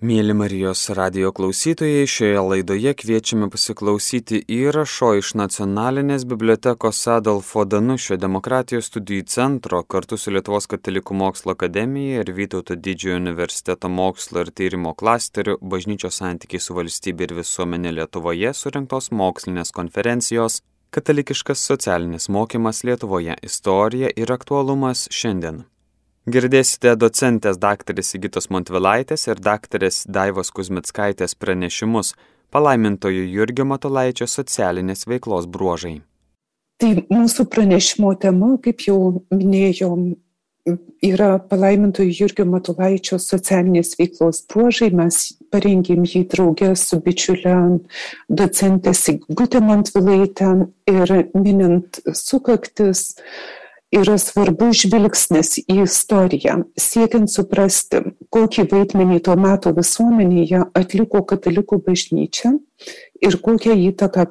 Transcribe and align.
Mėly 0.00 0.32
Marijos 0.32 0.86
radio 0.96 1.28
klausytojai, 1.36 2.06
šioje 2.08 2.40
laidoje 2.40 2.94
kviečiame 2.96 3.50
pasiklausyti 3.52 4.38
įrašo 4.48 5.10
iš 5.18 5.34
Nacionalinės 5.36 6.22
bibliotekos 6.24 7.02
Adolfo 7.12 7.66
Danušio 7.68 8.16
demokratijos 8.16 8.86
studijų 8.88 9.26
centro 9.28 9.82
kartu 9.84 10.16
su 10.16 10.32
Lietuvos 10.32 10.64
katalikų 10.72 11.16
mokslo 11.20 11.52
akademija 11.52 12.22
ir 12.22 12.32
Vytauto 12.32 12.78
didžiojo 12.80 13.18
universiteto 13.20 13.90
mokslo 13.92 14.40
ir 14.46 14.52
tyrimo 14.56 14.94
klasteriu 14.96 15.58
bažnyčios 15.60 16.22
santykiai 16.22 16.64
su 16.64 16.78
valstybė 16.78 17.28
ir 17.28 17.34
visuomenė 17.42 17.92
Lietuvoje 17.98 18.54
surinktos 18.56 19.10
mokslinės 19.12 19.74
konferencijos 19.76 20.62
Katalikiškas 20.96 21.66
socialinis 21.74 22.30
mokymas 22.32 22.80
Lietuvoje- 22.88 23.36
istorija 23.50 24.08
ir 24.16 24.32
aktualumas 24.32 25.08
šiandien. 25.12 25.66
Girdėsite 26.30 26.92
docentės 27.00 27.58
daktarės 27.58 28.12
Sigitos 28.12 28.50
Montvilaitės 28.54 29.26
ir 29.26 29.40
daktarės 29.42 30.04
Daivos 30.06 30.52
Kuzmitskaitės 30.54 31.34
pranešimus 31.34 32.12
palaimintojų 32.54 33.24
Jurgio 33.32 33.64
Matulaičio 33.66 34.28
socialinės 34.30 35.08
veiklos 35.10 35.48
bruožai. 35.50 36.00
Tai 36.80 36.90
mūsų 37.10 37.46
pranešimo 37.50 38.12
tema, 38.22 38.52
kaip 38.62 38.84
jau 38.86 38.98
minėjom, 39.34 40.04
yra 41.04 41.30
palaimintojų 41.50 42.14
Jurgio 42.20 42.46
Matulaičio 42.48 43.18
socialinės 43.22 43.96
veiklos 43.98 44.44
bruožai. 44.50 44.90
Mes 44.94 45.22
parengėm 45.50 46.04
jį 46.06 46.26
draugę 46.30 46.74
su 46.78 47.00
bičiulė 47.04 47.56
docentė 48.28 48.94
Sigutė 48.94 49.64
Montvilaitė 49.64 50.52
ir 50.92 51.16
minint 51.34 52.02
sukaktis 52.14 53.08
yra 53.94 54.16
svarbus 54.22 54.84
žvilgsnis 54.84 55.58
į 55.64 55.82
istoriją, 55.84 56.60
siekiant 56.78 57.30
suprasti, 57.30 58.02
kokį 58.30 58.66
vaidmenį 58.70 59.20
tuo 59.26 59.36
metu 59.40 59.74
visuomenėje 59.76 60.64
atliko 60.78 61.24
katalikų 61.26 61.80
bažnyčia 61.86 62.54
ir 63.20 63.38
kokią 63.42 63.76
įtaką 63.90 64.28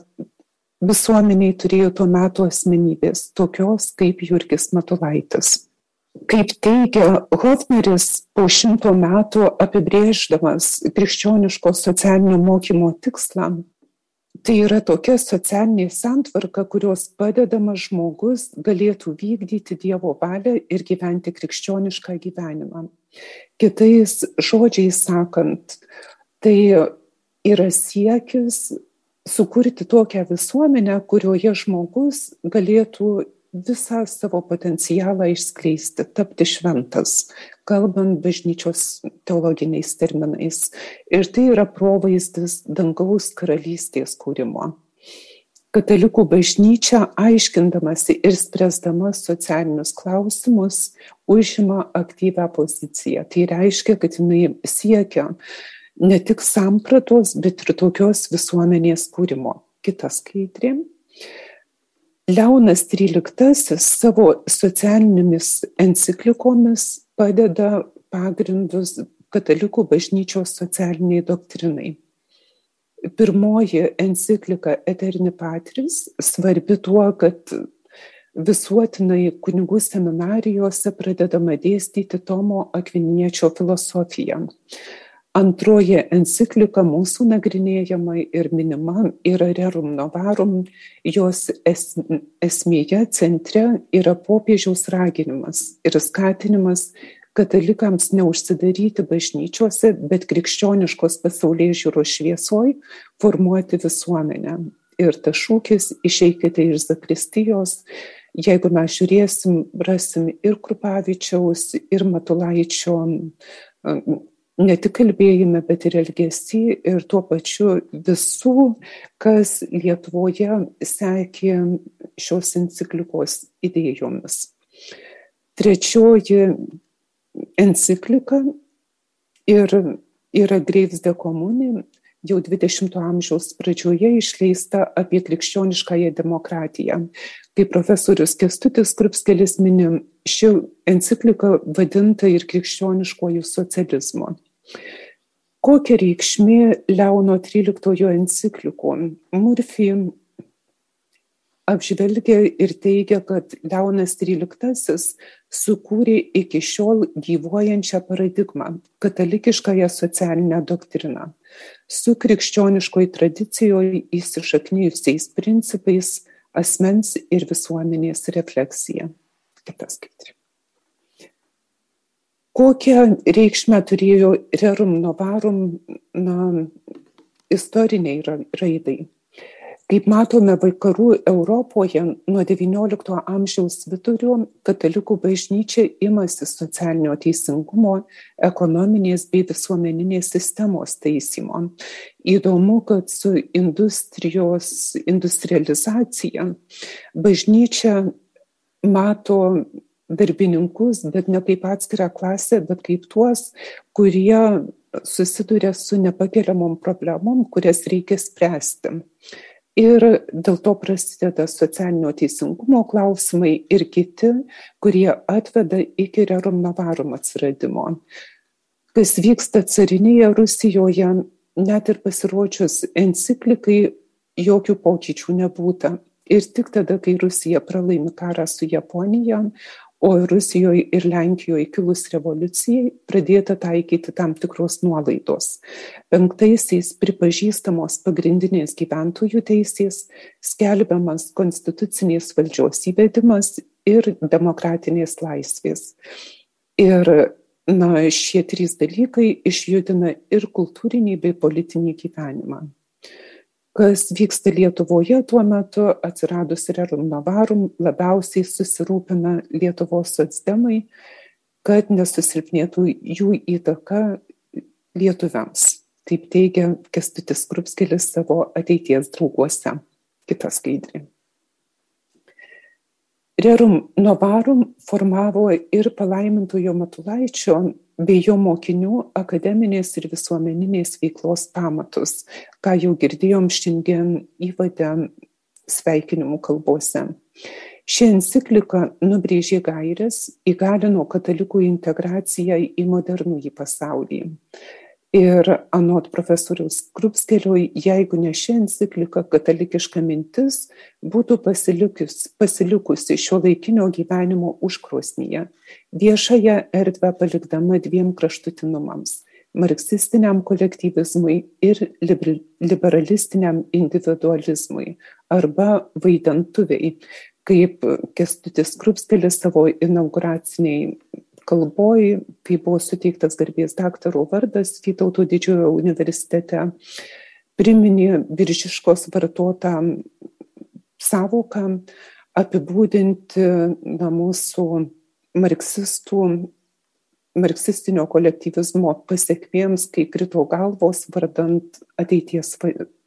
visuomeniai 0.80 1.56
turėjo 1.59 1.92
tuo 2.00 2.08
metu 2.08 2.45
asmenybės, 2.48 3.30
tokios 3.36 3.92
kaip 4.00 4.23
Jurgis 4.23 4.72
Matulaitis. 4.75 5.66
Kaip 6.30 6.55
teigia 6.64 7.26
Hofneris, 7.31 8.26
po 8.33 8.48
šimto 8.50 8.92
metų 8.98 9.45
apibrėždamas 9.61 10.80
krikščioniško 10.95 11.73
socialinio 11.78 12.39
mokymo 12.42 12.89
tikslą, 13.03 13.52
Tai 14.45 14.55
yra 14.63 14.77
tokia 14.85 15.17
socialinė 15.19 15.89
santvarka, 15.91 16.63
kurios 16.69 17.08
padedamas 17.19 17.88
žmogus 17.89 18.45
galėtų 18.55 19.16
vykdyti 19.19 19.75
Dievo 19.81 20.13
valią 20.21 20.55
ir 20.71 20.83
gyventi 20.88 21.33
krikščionišką 21.36 22.16
gyvenimą. 22.23 22.86
Kitais 23.59 24.21
žodžiais 24.39 25.02
sakant, 25.09 25.80
tai 26.39 26.55
yra 27.44 27.67
siekis 27.73 28.69
sukurti 29.27 29.86
tokią 29.86 30.23
visuomenę, 30.30 31.02
kurioje 31.09 31.53
žmogus 31.66 32.30
galėtų 32.45 33.11
visą 33.53 34.05
savo 34.08 34.41
potencialą 34.45 35.31
išskleisti, 35.33 36.05
tapti 36.14 36.45
šventas, 36.45 37.31
kalbant 37.70 38.20
bažnyčios 38.23 39.02
teologiniais 39.30 39.95
terminais. 40.00 40.70
Ir 41.14 41.30
tai 41.30 41.50
yra 41.53 41.67
provaizdis 41.70 42.64
dangaus 42.66 43.31
karalystės 43.38 44.17
kūrimo. 44.20 44.73
Katalikų 45.70 46.23
bažnyčia, 46.31 47.03
aiškindamasi 47.14 48.16
ir 48.26 48.34
spręsdama 48.34 49.11
socialinius 49.14 49.92
klausimus, 49.94 50.80
užima 51.30 51.84
aktyvę 51.94 52.48
poziciją. 52.56 53.28
Tai 53.30 53.44
reiškia, 53.52 54.00
kad 54.02 54.17
jinai 54.17 54.56
siekia 54.66 55.28
ne 56.02 56.17
tik 56.26 56.42
sampratos, 56.42 57.36
bet 57.38 57.61
ir 57.61 57.78
tokios 57.78 58.26
visuomenės 58.33 59.06
kūrimo. 59.14 59.59
Kitas 59.86 60.23
skaidrė. 60.23 60.73
Leonas 62.30 62.83
XIII 62.89 63.77
savo 63.82 64.27
socialinėmis 64.49 65.52
enciklikomis 65.82 66.89
padeda 67.19 67.83
pagrindus 68.13 68.97
katalikų 69.33 69.85
bažnyčios 69.91 70.55
socialiniai 70.57 71.25
doktrinai. 71.25 71.97
Pirmoji 73.15 73.83
enciklika 74.02 74.75
Eterni 74.89 75.31
Patris 75.31 76.07
svarbi 76.19 76.75
tuo, 76.83 77.05
kad 77.19 77.53
visuotinai 78.35 79.30
kunigų 79.43 79.80
seminarijose 79.83 80.91
pradedama 80.97 81.55
dėstyti 81.59 82.19
Tomo 82.25 82.65
Akviniečio 82.75 83.51
filosofiją. 83.55 84.45
Antroji 85.38 86.00
enciklika 86.10 86.82
mūsų 86.82 87.28
nagrinėjama 87.30 88.16
ir 88.34 88.48
minima 88.50 89.12
yra 89.28 89.52
Rerum 89.54 89.92
Novarum, 89.94 90.64
jos 91.06 91.52
es, 91.70 91.94
esmėje 92.42 93.04
centre 93.14 93.66
yra 93.94 94.16
popiežiaus 94.17 94.88
raginimas 94.90 95.62
ir 95.86 96.00
skatinimas 96.02 96.88
katalikams 97.38 98.10
neužsidaryti 98.17 99.06
bažnyčiose, 99.06 99.94
bet 100.10 100.26
krikščioniškos 100.32 101.20
pasaulyje 101.22 101.78
žiūros 101.84 102.16
šviesoj 102.17 102.73
formuoti 103.22 103.78
visuomenę. 103.86 104.58
Ir 105.00 105.20
tas 105.23 105.38
šūkis 105.38 105.94
išeikite 106.10 106.66
iš 106.73 106.90
zakristijos, 106.90 107.84
jeigu 108.34 108.73
mes 108.73 108.98
žiūrėsim, 108.98 109.61
rasim 109.86 110.34
ir 110.42 110.58
Krupavičiaus, 110.58 111.70
ir 111.80 112.04
Matulaičio 112.10 112.98
ne 114.59 114.75
tik 114.77 114.97
kalbėjime, 114.99 115.61
bet 115.65 115.86
ir 115.87 115.97
elgesy 116.02 116.64
ir 116.77 117.03
tuo 117.09 117.21
pačiu 117.25 117.80
visų, 117.93 118.73
kas 119.21 119.59
Lietuvoje 119.71 120.59
sekė 120.83 121.55
šios 122.20 122.55
enciklikos 122.59 123.39
idėjomis. 123.65 124.42
Trečioji 125.59 126.52
enciklika 127.59 128.42
ir 129.50 129.74
yra 130.36 130.59
Greivis 130.63 131.01
de 131.03 131.15
Komunė, 131.15 131.86
jau 132.27 132.39
20-ojo 132.44 133.00
amžiaus 133.00 133.53
pradžioje 133.59 134.12
išleista 134.19 134.83
apie 135.00 135.21
krikščioniškąją 135.24 136.12
demokratiją. 136.18 137.00
Kaip 137.56 137.71
profesorius 137.71 138.36
Kestutis 138.39 138.92
Krupskelis 139.00 139.56
minim, 139.63 140.01
ši 140.27 140.51
enciklika 140.89 141.56
vadinta 141.63 142.27
ir 142.27 142.44
krikščioniškojų 142.50 143.44
socializmo. 143.48 144.36
Kokia 145.59 145.97
reikšmė 146.00 146.59
Leono 146.88 147.35
XIII 147.44 148.13
enciklikų? 148.13 148.95
Murphy 149.35 149.89
apžvelgia 151.69 152.39
ir 152.47 152.74
teigia, 152.81 153.19
kad 153.25 153.53
Leonas 153.63 154.15
XIII 154.21 154.95
sukūrė 155.53 156.18
iki 156.41 156.62
šiol 156.63 157.06
gyvuojančią 157.27 158.01
paradigmą- 158.07 158.71
katalikiškąją 159.03 159.89
socialinę 159.89 160.63
doktriną 160.65 161.33
su 161.88 162.15
krikščioniškoj 162.15 163.12
tradicijoje 163.19 164.03
įsišaknyjusiais 164.13 165.30
principais 165.36 166.25
asmens 166.53 167.18
ir 167.30 167.45
visuomenės 167.45 168.30
refleksija. 168.36 169.09
Kitas 169.65 170.00
skaitri 170.00 170.38
kokią 172.59 173.06
reikšmę 173.38 173.80
turėjo 173.88 174.33
rerum 174.62 174.97
novarum 175.00 175.62
na, 176.13 176.65
istoriniai 177.53 178.19
raidai. 178.59 178.97
Kaip 179.89 180.06
matome, 180.06 180.53
vakarų 180.62 181.07
Europoje 181.31 182.03
nuo 182.03 182.44
XIX 182.45 183.24
amžiaus 183.31 183.88
vidurio 183.89 184.36
katalikų 184.68 185.15
bažnyčia 185.24 185.88
imasi 186.06 186.45
socialinio 186.45 187.15
teisingumo, 187.24 187.95
ekonominės 188.51 189.25
bei 189.31 189.48
visuomeninės 189.50 190.30
sistemos 190.36 191.00
taisymo. 191.01 191.63
Įdomu, 192.22 192.84
kad 192.86 193.10
su 193.10 193.34
industrijos 193.57 194.94
industrializacija 195.10 196.51
bažnyčia 197.16 198.04
mato 198.86 199.39
darbininkus, 200.10 201.06
bet 201.14 201.30
ne 201.30 201.42
kaip 201.46 201.66
atskirą 201.70 202.10
klasę, 202.14 202.62
bet 202.66 202.82
kaip 202.86 203.06
tuos, 203.12 203.52
kurie 203.94 204.66
susiduria 205.06 205.74
su 205.74 206.00
nepakeliamom 206.02 206.80
problemom, 206.82 207.46
kurias 207.54 207.86
reikia 207.92 208.18
spręsti. 208.18 209.00
Ir 209.80 210.04
dėl 210.34 210.58
to 210.60 210.74
prasideda 210.82 211.46
socialinio 211.48 212.12
teisingumo 212.18 212.82
klausimai 212.90 213.54
ir 213.72 213.86
kiti, 213.94 214.34
kurie 214.84 215.08
atveda 215.30 215.80
iki 215.80 216.26
rerum 216.28 216.60
navarum 216.66 217.14
atsiradimo. 217.16 217.86
Kas 218.98 219.14
vyksta 219.22 219.62
carinėje 219.70 220.34
Rusijoje, 220.34 221.14
net 221.60 221.92
ir 221.94 222.02
pasirodžius 222.04 222.82
enciklikai, 222.98 223.94
jokių 224.40 224.76
pokyčių 224.84 225.36
nebūta. 225.44 225.98
Ir 226.30 226.46
tik 226.46 226.70
tada, 226.74 227.00
kai 227.02 227.16
Rusija 227.18 227.62
pralaimi 227.66 228.12
karą 228.14 228.46
su 228.48 228.68
Japonija, 228.70 229.42
o 230.00 230.25
Rusijoje 230.25 230.86
ir 230.96 231.06
Lenkijoje 231.10 231.66
kilus 231.75 232.06
revoliucijai 232.13 232.92
pradėta 233.10 233.56
taikyti 233.60 234.13
tam 234.16 234.34
tikros 234.38 234.80
nuolaidos. 234.86 235.60
Penktaisiais 236.12 236.94
pripažįstamos 237.01 238.00
pagrindinės 238.06 238.78
gyventojų 238.80 239.44
teisės, 239.51 240.06
skelbiamas 240.40 241.30
konstitucinės 241.36 242.31
valdžios 242.38 242.86
įvedimas 242.94 243.57
ir 243.90 244.13
demokratinės 244.22 245.19
laisvės. 245.24 245.94
Ir 246.80 247.12
na, 247.68 247.94
šie 248.07 248.46
trys 248.48 248.78
dalykai 248.80 249.34
išjudina 249.46 250.16
ir 250.31 250.48
kultūrinį 250.56 251.19
bei 251.22 251.36
politinį 251.36 251.98
gyvenimą 252.00 252.63
kas 253.80 254.10
vyksta 254.20 254.52
Lietuvoje 254.56 255.22
tuo 255.24 255.44
metu 255.44 255.86
atsiradus 256.04 256.68
Rerum 256.76 257.06
Navarum 257.08 257.70
labiausiai 257.80 258.44
susirūpina 258.44 259.38
Lietuvos 259.56 260.18
socdemai, 260.18 260.81
kad 261.64 261.88
nesusilpnėtų 261.94 262.84
jų 263.20 263.38
įtaka 263.56 264.02
lietuviams. 265.00 265.70
Taip 266.10 266.26
teigia 266.34 266.74
Kestutis 266.92 267.46
Krupskelis 267.48 268.10
savo 268.12 268.42
ateities 268.58 269.14
drauguose. 269.16 269.78
Kita 270.28 270.52
skaidrė. 270.52 271.06
Rerum 273.40 273.78
Novarum 273.96 274.74
formavo 274.84 275.48
ir 275.56 275.94
palaimintojo 275.96 276.74
Matulaičio 276.75 277.62
bei 278.00 278.22
jo 278.24 278.38
mokinių 278.40 279.10
akademinės 279.19 279.92
ir 280.00 280.07
visuomeninės 280.12 280.98
veiklos 281.01 281.50
pamatus, 281.56 282.24
ką 282.63 282.78
jau 282.80 282.94
girdėjom 283.00 283.50
šiandien 283.51 284.13
įvadę 284.50 284.94
sveikinimų 285.69 286.40
kalbose. 286.46 287.10
Ši 287.90 288.06
enciklika 288.13 288.84
nubrėžė 289.01 289.63
gairias, 289.66 290.28
įgalino 290.48 291.07
katalikų 291.10 291.63
integraciją 291.66 292.60
į 292.78 292.86
modernųjį 292.86 293.51
pasaulį. 293.57 294.19
Ir 295.10 295.48
anot 295.74 296.12
profesoriaus 296.14 296.84
Krupskelio, 296.94 297.56
jeigu 297.58 298.18
ne 298.22 298.30
ši 298.30 298.60
enciklika, 298.60 299.24
katalikiška 299.26 300.04
mintis 300.06 300.68
būtų 301.02 301.40
pasilikus, 301.48 302.28
pasilikusi 302.38 303.18
šio 303.18 303.40
laikinio 303.42 303.88
gyvenimo 303.90 304.52
užkrosnyje, 304.62 305.48
viešąją 305.98 306.60
erdvę 306.78 307.12
palikdama 307.18 307.82
dviem 307.82 308.14
kraštutinumams- 308.14 309.24
marksistiniam 309.64 310.44
kolektyvizmui 310.46 311.40
ir 311.60 311.90
liberalistiniam 312.62 313.66
individualizmui 313.74 314.98
arba 315.28 315.90
vaidentuviai, 315.98 317.00
kaip 317.44 317.82
Kestutis 318.14 318.78
Krupskelis 318.78 319.42
savo 319.42 319.66
inauguraciniai 319.66 321.00
kalboj, 321.50 322.22
kai 322.46 322.60
buvo 322.62 322.80
suteiktas 322.84 323.38
garbės 323.40 323.75
daktaro 323.78 324.25
vardas 324.30 324.78
Vytauto 324.86 325.25
didžiojo 325.30 325.72
universitete, 325.74 326.69
priminė 327.60 328.24
viržiškos 328.30 329.10
vartotą 329.13 329.74
savoką 331.00 331.66
apibūdinti 332.40 333.46
na, 334.00 334.10
mūsų 334.13 334.66
marksistų, 335.40 336.24
marksistinio 337.40 338.06
kolektyvizmo 338.10 338.94
pasiekmėms, 339.10 339.88
kai 339.94 340.07
krito 340.12 340.44
galvos 340.50 341.06
vardant 341.13 341.81
ateities 342.00 342.56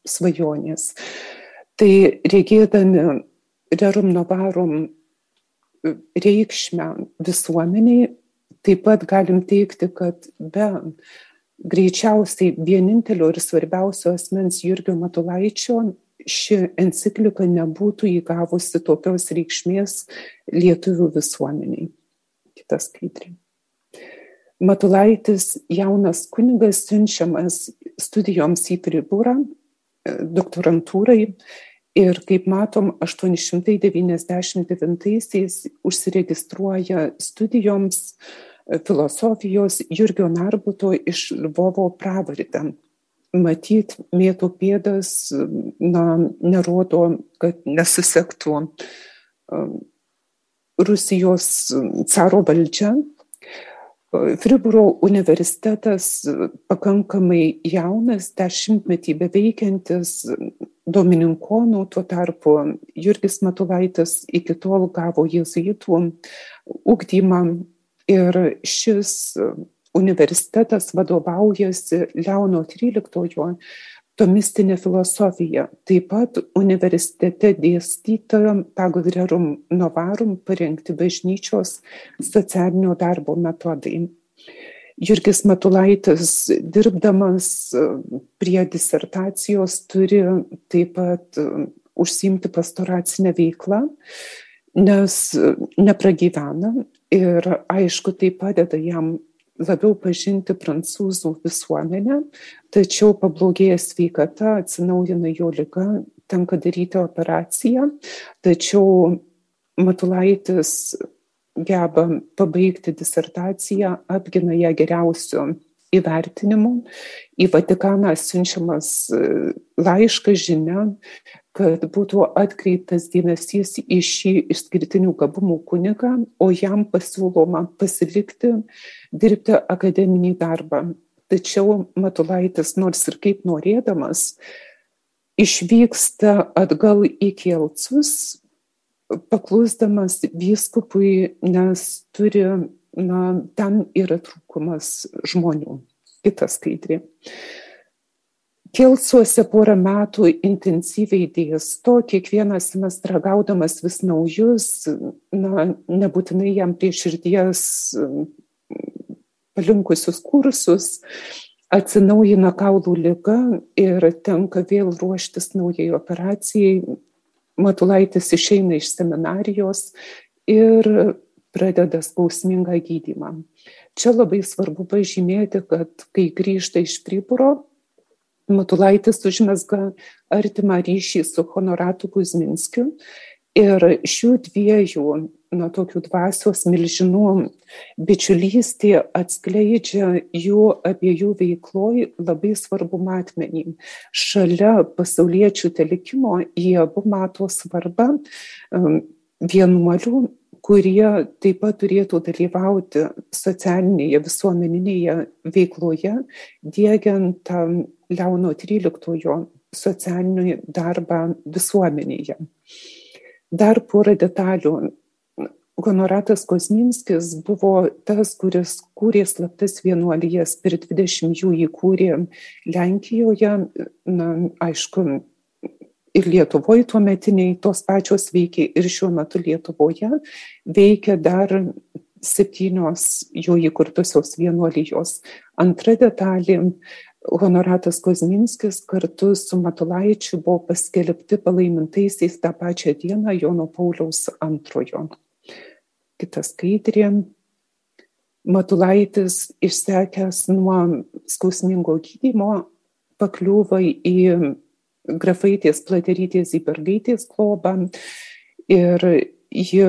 svajonės. 0.09 0.93
Tai 1.79 1.93
reikėdami 2.29 3.23
rerum 3.81 4.11
novarum 4.13 4.75
reikšmę 6.23 6.89
visuomeniai 7.27 8.11
taip 8.67 8.85
pat 8.87 9.07
galim 9.09 9.43
teikti, 9.47 9.89
kad 9.95 10.29
be 10.39 10.69
greičiausiai 11.63 12.57
vienintelio 12.59 13.29
ir 13.31 13.39
svarbiausio 13.43 14.15
asmens 14.17 14.65
Jurgio 14.65 14.95
Matulaičio 14.99 15.93
ši 16.27 16.75
enciklika 16.79 17.45
nebūtų 17.51 18.07
įgavusi 18.19 18.81
tokios 18.87 19.31
reikšmės 19.35 20.07
lietuvių 20.55 21.07
visuomeniai. 21.17 21.89
Kitas 22.59 22.83
skaidrė. 22.91 23.29
Matulaitis 24.63 25.45
jaunas 25.73 26.19
kunigas 26.31 26.87
siunčiamas 26.87 27.71
studijoms 27.99 28.71
į 28.71 28.77
Friburą, 28.85 29.35
doktorantūrai 30.07 31.35
ir 31.99 32.15
kaip 32.29 32.47
matom, 32.51 32.99
899-aisiais 33.03 35.55
užsiregistruoja 35.83 37.11
studijoms 37.23 38.15
uh, 38.15 38.52
filosofijos 38.87 39.81
Jurgio 39.91 40.29
Narbuto 40.29 40.93
iš 41.07 41.31
Lvovo 41.37 41.89
pravardę. 41.99 42.73
Matyt, 43.33 43.97
mėtų 44.13 44.51
pėdas 44.61 45.33
na, 45.81 46.05
nerodo, 46.45 47.05
kad 47.41 47.63
nesusektų 47.65 48.59
um, 48.61 49.71
Rusijos 50.77 51.47
caro 52.13 52.43
valdžia. 52.45 52.93
Friburo 54.13 54.99
universitetas 55.01 56.27
pakankamai 56.69 57.63
jaunas, 57.65 58.29
dešimtmetį 58.37 59.15
beveikiantis 59.23 60.11
domininkonų, 60.85 61.87
tuo 61.89 62.03
tarpu 62.05 62.59
Jurgis 62.93 63.41
Matulaitis 63.41 64.19
iki 64.29 64.59
tol 64.61 64.91
gavo 64.93 65.25
jezuitų 65.25 66.03
ugdymą 66.85 67.41
Ir 68.11 68.39
šis 68.67 69.37
universitetas 69.95 70.95
vadovaujasi 70.97 72.07
Leono 72.17 72.63
XIII 72.65 73.57
tomistinė 74.21 74.77
filosofija. 74.81 75.67
Taip 75.89 76.09
pat 76.11 76.41
universitete 76.59 77.55
dėstyta 77.59 78.41
pagal 78.77 79.09
Rerum 79.15 79.47
Novarum 79.73 80.37
parengti 80.37 80.97
bažnyčios 80.97 81.79
socialinio 82.21 82.97
darbo 82.99 83.37
metodai. 83.37 84.07
Jurgis 85.03 85.43
Matulaitis, 85.49 86.35
dirbdamas 86.61 87.49
prie 88.39 88.61
disertacijos, 88.71 89.81
turi 89.91 90.21
taip 90.71 90.93
pat 90.99 91.41
užsimti 91.99 92.51
pastoracinę 92.53 93.33
veiklą, 93.37 93.87
nes 94.79 95.17
nepragyvena 95.81 96.75
Ir 97.13 97.45
aišku, 97.69 98.15
tai 98.17 98.31
padeda 98.33 98.79
jam 98.81 99.17
labiau 99.61 99.95
pažinti 100.01 100.55
prancūzų 100.57 101.35
visuomenę, 101.45 102.23
tačiau 102.73 103.13
pablogėja 103.21 103.77
sveikata, 103.81 104.57
atsinaujina 104.63 105.33
jo 105.37 105.51
lyga, 105.53 105.87
tenka 106.31 106.57
daryti 106.57 107.01
operaciją, 107.03 107.91
tačiau 108.45 109.19
Matulaitis 109.83 110.95
geba 111.57 112.07
pabaigti 112.37 112.93
disertaciją, 112.97 113.95
apgina 114.09 114.57
ją 114.57 114.73
geriausiu 114.77 115.47
įvertinimu. 115.95 116.73
Į 117.41 117.49
Vatikaną 117.53 118.15
siunčiamas 118.19 119.11
laiškas 119.81 120.41
žinia, 120.47 120.89
kad 121.57 121.85
būtų 121.93 122.25
atkreiptas 122.39 123.11
dėmesys 123.13 123.77
į 123.83 124.01
šį 124.01 124.35
išskirtinių 124.55 125.15
gabumų 125.21 125.61
kunigą, 125.69 126.15
o 126.41 126.51
jam 126.53 126.87
pasiūloma 126.89 127.67
pasilikti, 127.81 128.55
dirbti 129.13 129.59
akademinį 129.61 130.35
darbą. 130.41 130.87
Tačiau 131.33 131.87
Matulaitis, 131.97 132.75
nors 132.77 133.07
ir 133.09 133.17
kaip 133.21 133.45
norėdamas, 133.49 134.37
išvyksta 135.41 136.53
atgal 136.59 137.07
į 137.09 137.31
Kielcus, 137.39 138.43
paklusdamas 139.33 140.21
vyskupui, 140.33 141.37
nes 141.45 142.05
turi, 142.17 142.45
na, 142.99 143.43
ten 143.59 143.85
yra 143.99 144.19
trūkumas 144.23 145.09
žmonių. 145.29 145.81
Kita 146.23 146.49
skaidrė. 146.51 147.03
Kelsuose 148.73 149.43
porą 149.53 149.75
metų 149.77 150.31
intensyviai 150.49 151.27
dėsto, 151.29 151.99
kiekvieną 152.09 152.57
semestrą 152.63 153.21
gaudamas 153.21 153.83
vis 153.85 154.01
naujus, 154.07 154.69
na, 155.35 155.67
nebūtinai 155.93 156.55
jam 156.57 156.73
prie 156.79 156.93
širdies 156.97 157.65
palinkusius 159.53 160.23
kursus, 160.25 160.87
atsinaujina 161.73 162.53
kaulų 162.57 162.97
lyga 163.01 163.39
ir 163.81 164.05
tenka 164.25 164.65
vėl 164.69 164.93
ruoštis 165.01 165.53
naujai 165.57 165.91
operacijai. 165.97 166.83
Matulaitis 167.61 168.31
išeina 168.33 168.79
iš 168.79 168.95
seminarijos 168.97 169.91
ir 170.49 170.89
pradeda 171.53 172.03
skausmingą 172.05 172.79
gydymą. 172.85 173.35
Čia 173.99 174.15
labai 174.17 174.41
svarbu 174.47 174.87
pažymėti, 174.89 175.63
kad 175.69 176.07
kai 176.15 176.31
grįžta 176.35 176.83
iš 176.85 177.01
Priburo, 177.07 177.69
Matulaitis 178.51 179.23
užmesga 179.29 179.93
artimą 180.33 180.81
ryšį 180.85 181.23
su 181.25 181.45
Honoratu 181.55 182.11
Kuzminskiu 182.11 182.89
ir 183.59 183.85
šių 184.09 184.33
dviejų 184.49 185.07
nuo 185.53 185.69
tokių 185.73 186.03
dvasios 186.07 186.65
milžinų 186.67 187.27
bičiulystė 188.01 188.95
atskleidžia 189.19 190.09
jų 190.33 190.69
abiejų 190.89 191.33
veikloj 191.41 192.07
labai 192.19 192.55
svarbu 192.59 193.01
matmenį. 193.05 193.77
Šalia 194.11 194.81
pasauliečių 194.97 195.73
telikimo 195.77 196.39
jie 196.57 196.79
abu 196.83 197.05
mato 197.09 197.49
svarbą 197.53 198.15
vienuolių 199.43 200.23
kurie 200.63 201.27
taip 201.43 201.61
pat 201.63 201.81
turėtų 201.83 202.21
dalyvauti 202.29 203.09
socialinėje 203.35 204.23
visuomeninėje 204.23 205.17
veikloje, 205.57 206.15
dėgiant 206.63 207.43
tą 207.49 207.67
Leono 208.13 208.55
XIII 208.55 209.37
socialinį 209.73 210.59
darbą 210.69 211.23
visuomenėje. 211.45 212.39
Dar 213.53 213.83
porą 213.89 214.17
detalių. 214.19 214.77
Honoratas 215.83 216.45
Kosminskis 216.47 217.33
buvo 217.43 217.89
tas, 218.07 218.35
kuris 218.39 218.77
kūrė 218.95 219.25
slaptas 219.27 219.81
vienuolijas, 219.83 220.53
per 220.61 220.77
20 220.79 221.33
jų 221.41 221.51
įkūrė 221.67 222.11
Lenkijoje, 222.69 223.55
na, 224.07 224.29
aišku, 224.63 225.23
ir 226.15 226.29
Lietuvoje 226.29 226.85
tuo 226.85 227.01
metiniai 227.01 227.57
tos 227.61 227.83
pačios 227.87 228.29
veikia 228.35 228.69
ir 228.77 228.89
šiuo 228.89 229.11
metu 229.17 229.41
Lietuvoje 229.43 230.11
veikia 230.67 231.17
dar 231.17 231.53
septynios 232.23 233.25
jo 233.35 233.57
įkurtusios 233.59 234.37
vienuolijos. 234.39 235.21
Antra 235.59 235.97
detalė, 235.99 236.61
honoratas 237.27 238.01
Kozminskis 238.03 238.81
kartu 238.87 239.33
su 239.39 239.59
Matulaičiu 239.59 240.39
buvo 240.43 240.63
paskelbti 240.69 241.39
palaimintaisiais 241.43 242.39
tą 242.43 242.53
pačią 242.59 242.95
dieną 242.99 243.35
Jono 243.41 243.67
Pauliaus 243.67 244.29
antrojo. 244.41 245.09
Kita 246.19 246.43
skaidrė. 246.47 247.11
Matulaitis 248.43 249.53
išsekęs 249.63 250.49
nuo 250.51 251.05
skausmingo 251.31 251.95
gydymo 252.03 252.65
pakliūva 253.23 253.79
į 253.83 254.17
grafaitės 255.09 255.83
platerytės 255.89 256.53
Zybergaitės 256.53 257.27
globą. 257.31 257.89
Ir 258.71 259.05
ji 259.53 259.85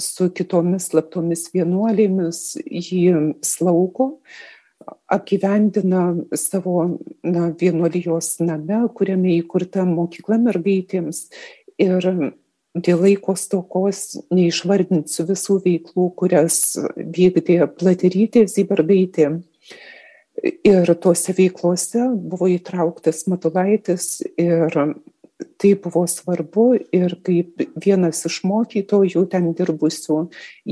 su 0.00 0.28
kitomis 0.32 0.88
slaptomis 0.90 1.48
vienuolėmis 1.52 2.42
jį 2.64 3.34
slaugo, 3.44 4.12
apgyvendina 5.12 6.04
savo 6.38 6.76
na, 7.22 7.50
vienuolijos 7.58 8.36
name, 8.42 8.80
kuriame 8.96 9.36
įkurta 9.40 9.84
mokykla 9.88 10.38
mergaitėms. 10.42 11.26
Ir 11.82 12.06
dėl 12.72 13.04
laiko 13.04 13.34
stokos 13.36 14.22
neišvardinsiu 14.32 15.26
visų 15.28 15.58
veiklų, 15.66 16.08
kurias 16.16 16.78
vykdė 16.96 17.66
platerytė 17.78 18.46
Zybergaitė 18.48 19.34
Ir 20.42 20.90
tuose 20.98 21.34
veiklose 21.38 22.08
buvo 22.18 22.48
įtrauktas 22.50 23.26
Matulaitis 23.30 24.20
ir 24.40 24.74
tai 25.58 25.74
buvo 25.78 26.02
svarbu 26.06 26.64
ir 26.94 27.14
kaip 27.26 27.62
vienas 27.82 28.24
iš 28.28 28.40
mokytojų 28.46 29.22
ten 29.30 29.48
dirbusių 29.58 30.18